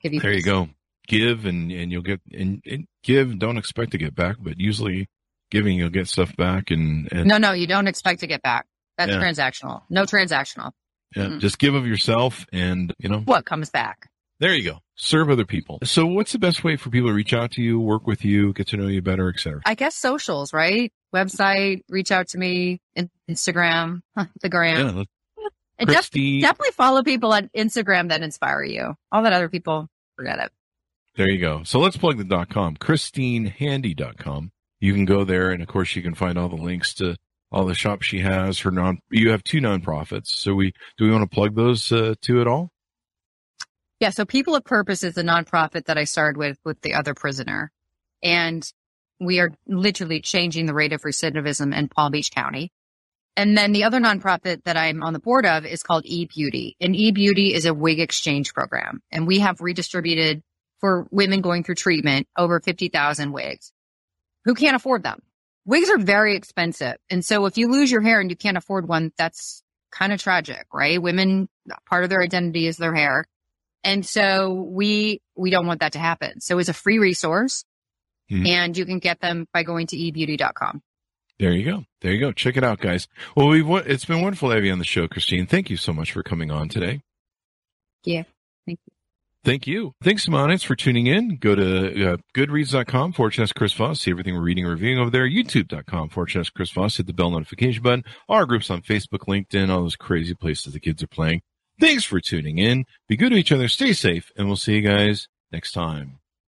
Give 0.00 0.12
you 0.12 0.20
there 0.20 0.32
peace. 0.32 0.46
you 0.46 0.52
go. 0.52 0.68
Give 1.06 1.44
and, 1.44 1.70
and 1.70 1.92
you'll 1.92 2.02
get, 2.02 2.20
and, 2.32 2.62
and 2.64 2.86
give, 3.02 3.38
don't 3.38 3.58
expect 3.58 3.92
to 3.92 3.98
get 3.98 4.14
back, 4.14 4.36
but 4.40 4.58
usually 4.58 5.08
giving, 5.50 5.76
you'll 5.76 5.90
get 5.90 6.08
stuff 6.08 6.34
back 6.36 6.70
and, 6.70 7.08
and 7.12 7.26
no, 7.26 7.36
no, 7.36 7.52
you 7.52 7.66
don't 7.66 7.88
expect 7.88 8.20
to 8.20 8.26
get 8.26 8.42
back. 8.42 8.66
That's 8.96 9.10
yeah. 9.10 9.18
transactional. 9.18 9.82
No 9.90 10.04
transactional. 10.04 10.70
Yeah. 11.14 11.24
Mm-hmm. 11.24 11.38
Just 11.40 11.58
give 11.58 11.74
of 11.74 11.86
yourself 11.86 12.46
and, 12.52 12.94
you 12.98 13.08
know, 13.08 13.18
what 13.20 13.44
comes 13.44 13.70
back. 13.70 14.08
There 14.40 14.54
you 14.54 14.64
go. 14.64 14.78
Serve 14.96 15.30
other 15.30 15.44
people. 15.44 15.78
So 15.84 16.06
what's 16.06 16.32
the 16.32 16.38
best 16.38 16.64
way 16.64 16.76
for 16.76 16.90
people 16.90 17.08
to 17.08 17.14
reach 17.14 17.32
out 17.32 17.52
to 17.52 17.62
you, 17.62 17.78
work 17.80 18.06
with 18.06 18.24
you, 18.24 18.52
get 18.52 18.68
to 18.68 18.76
know 18.76 18.88
you 18.88 19.02
better, 19.02 19.28
etc.? 19.28 19.60
I 19.64 19.74
guess 19.74 19.94
socials, 19.94 20.52
right? 20.52 20.92
Website, 21.14 21.82
reach 21.88 22.10
out 22.10 22.28
to 22.28 22.38
me, 22.38 22.80
Instagram, 23.28 24.00
the 24.40 24.48
gram. 24.48 24.98
Yeah, 24.98 25.04
and 25.78 25.88
Christy. 25.88 26.40
definitely 26.40 26.72
follow 26.72 27.02
people 27.02 27.32
on 27.32 27.50
Instagram 27.56 28.08
that 28.08 28.22
inspire 28.22 28.62
you. 28.62 28.94
All 29.10 29.22
that 29.22 29.32
other 29.32 29.48
people, 29.48 29.88
forget 30.16 30.38
it. 30.38 30.52
There 31.16 31.28
you 31.28 31.40
go. 31.40 31.62
So 31.64 31.78
let's 31.78 31.96
plug 31.96 32.18
the 32.18 32.24
dot 32.24 32.48
com, 32.48 32.76
ChristineHandy.com. 32.76 34.50
You 34.80 34.92
can 34.92 35.04
go 35.04 35.24
there 35.24 35.50
and 35.50 35.62
of 35.62 35.68
course 35.68 35.94
you 35.94 36.02
can 36.02 36.14
find 36.14 36.36
all 36.36 36.48
the 36.48 36.56
links 36.56 36.94
to 36.94 37.16
all 37.52 37.64
the 37.66 37.74
shops 37.74 38.06
she 38.06 38.18
has, 38.18 38.58
her 38.60 38.70
non, 38.72 38.98
you 39.10 39.30
have 39.30 39.44
two 39.44 39.60
nonprofits. 39.60 40.26
So 40.26 40.54
we, 40.54 40.72
do 40.98 41.04
we 41.04 41.12
want 41.12 41.22
to 41.28 41.32
plug 41.32 41.54
those 41.54 41.90
uh, 41.92 42.14
two 42.20 42.40
at 42.40 42.48
all? 42.48 42.70
Yeah. 44.00 44.10
So 44.10 44.24
People 44.24 44.54
of 44.54 44.64
Purpose 44.64 45.02
is 45.02 45.14
the 45.14 45.22
nonprofit 45.22 45.86
that 45.86 45.98
I 45.98 46.04
started 46.04 46.36
with, 46.36 46.58
with 46.64 46.80
the 46.80 46.94
other 46.94 47.14
prisoner. 47.14 47.70
And 48.22 48.66
we 49.20 49.38
are 49.40 49.52
literally 49.66 50.20
changing 50.20 50.66
the 50.66 50.74
rate 50.74 50.92
of 50.92 51.02
recidivism 51.02 51.74
in 51.76 51.88
Palm 51.88 52.12
Beach 52.12 52.30
County. 52.30 52.72
And 53.36 53.58
then 53.58 53.72
the 53.72 53.84
other 53.84 54.00
nonprofit 54.00 54.62
that 54.64 54.76
I'm 54.76 55.02
on 55.02 55.12
the 55.12 55.18
board 55.18 55.44
of 55.46 55.66
is 55.66 55.82
called 55.82 56.04
eBeauty. 56.04 56.74
And 56.80 56.94
eBeauty 56.94 57.52
is 57.52 57.66
a 57.66 57.74
wig 57.74 58.00
exchange 58.00 58.54
program. 58.54 59.00
And 59.10 59.26
we 59.26 59.40
have 59.40 59.60
redistributed 59.60 60.42
for 60.80 61.06
women 61.10 61.40
going 61.40 61.64
through 61.64 61.76
treatment 61.76 62.28
over 62.36 62.60
50,000 62.60 63.32
wigs 63.32 63.72
who 64.44 64.54
can't 64.54 64.76
afford 64.76 65.02
them. 65.02 65.20
Wigs 65.64 65.90
are 65.90 65.98
very 65.98 66.36
expensive. 66.36 66.96
And 67.08 67.24
so 67.24 67.46
if 67.46 67.56
you 67.56 67.70
lose 67.70 67.90
your 67.90 68.02
hair 68.02 68.20
and 68.20 68.30
you 68.30 68.36
can't 68.36 68.58
afford 68.58 68.86
one, 68.86 69.12
that's 69.16 69.62
kind 69.90 70.12
of 70.12 70.20
tragic, 70.20 70.66
right? 70.72 71.00
Women, 71.00 71.48
part 71.88 72.04
of 72.04 72.10
their 72.10 72.22
identity 72.22 72.66
is 72.66 72.76
their 72.76 72.94
hair. 72.94 73.24
And 73.84 74.04
so 74.04 74.52
we, 74.52 75.20
we 75.36 75.50
don't 75.50 75.66
want 75.66 75.80
that 75.80 75.92
to 75.92 75.98
happen. 75.98 76.40
So 76.40 76.58
it's 76.58 76.68
a 76.68 76.74
free 76.74 76.98
resource 76.98 77.64
mm-hmm. 78.30 78.46
and 78.46 78.76
you 78.76 78.84
can 78.86 78.98
get 78.98 79.20
them 79.20 79.46
by 79.52 79.62
going 79.62 79.86
to 79.88 79.96
ebeauty.com. 79.96 80.82
There 81.38 81.52
you 81.52 81.64
go. 81.64 81.84
There 82.00 82.12
you 82.12 82.20
go. 82.20 82.32
Check 82.32 82.56
it 82.56 82.64
out, 82.64 82.78
guys. 82.78 83.08
Well, 83.36 83.48
we've, 83.48 83.68
it's 83.86 84.04
been 84.04 84.22
wonderful 84.22 84.50
to 84.50 84.54
have 84.54 84.64
you 84.64 84.72
on 84.72 84.78
the 84.78 84.84
show, 84.84 85.08
Christine. 85.08 85.46
Thank 85.46 85.68
you 85.68 85.76
so 85.76 85.92
much 85.92 86.12
for 86.12 86.22
coming 86.22 86.50
on 86.50 86.68
today. 86.68 87.02
Yeah. 88.04 88.22
Thank 88.66 88.78
you. 88.86 88.92
Thank 89.44 89.66
you. 89.66 89.94
Thanks, 90.02 90.26
Monets, 90.26 90.62
for 90.62 90.74
tuning 90.74 91.06
in. 91.06 91.36
Go 91.36 91.54
to 91.54 92.12
uh, 92.12 92.16
goodreads.com 92.34 93.14
slash 93.14 93.52
Chris 93.52 93.74
Voss. 93.74 94.00
See 94.00 94.10
everything 94.10 94.34
we're 94.34 94.40
reading 94.40 94.64
and 94.64 94.72
reviewing 94.72 94.98
over 94.98 95.10
there. 95.10 95.28
YouTube.com 95.28 96.10
slash 96.28 96.50
Chris 96.50 96.70
Voss. 96.70 96.96
Hit 96.96 97.06
the 97.06 97.12
bell 97.12 97.30
notification 97.30 97.82
button. 97.82 98.04
Our 98.28 98.46
groups 98.46 98.70
on 98.70 98.80
Facebook, 98.80 99.26
LinkedIn, 99.28 99.68
all 99.68 99.82
those 99.82 99.96
crazy 99.96 100.34
places 100.34 100.72
the 100.72 100.80
kids 100.80 101.02
are 101.02 101.08
playing. 101.08 101.42
Thanks 101.80 102.04
for 102.04 102.20
tuning 102.20 102.58
in. 102.58 102.84
Be 103.08 103.16
good 103.16 103.30
to 103.30 103.36
each 103.36 103.52
other. 103.52 103.68
Stay 103.68 103.92
safe 103.92 104.30
and 104.36 104.46
we'll 104.46 104.56
see 104.56 104.76
you 104.76 104.82
guys 104.82 105.28
next 105.52 105.72
time. 105.72 106.20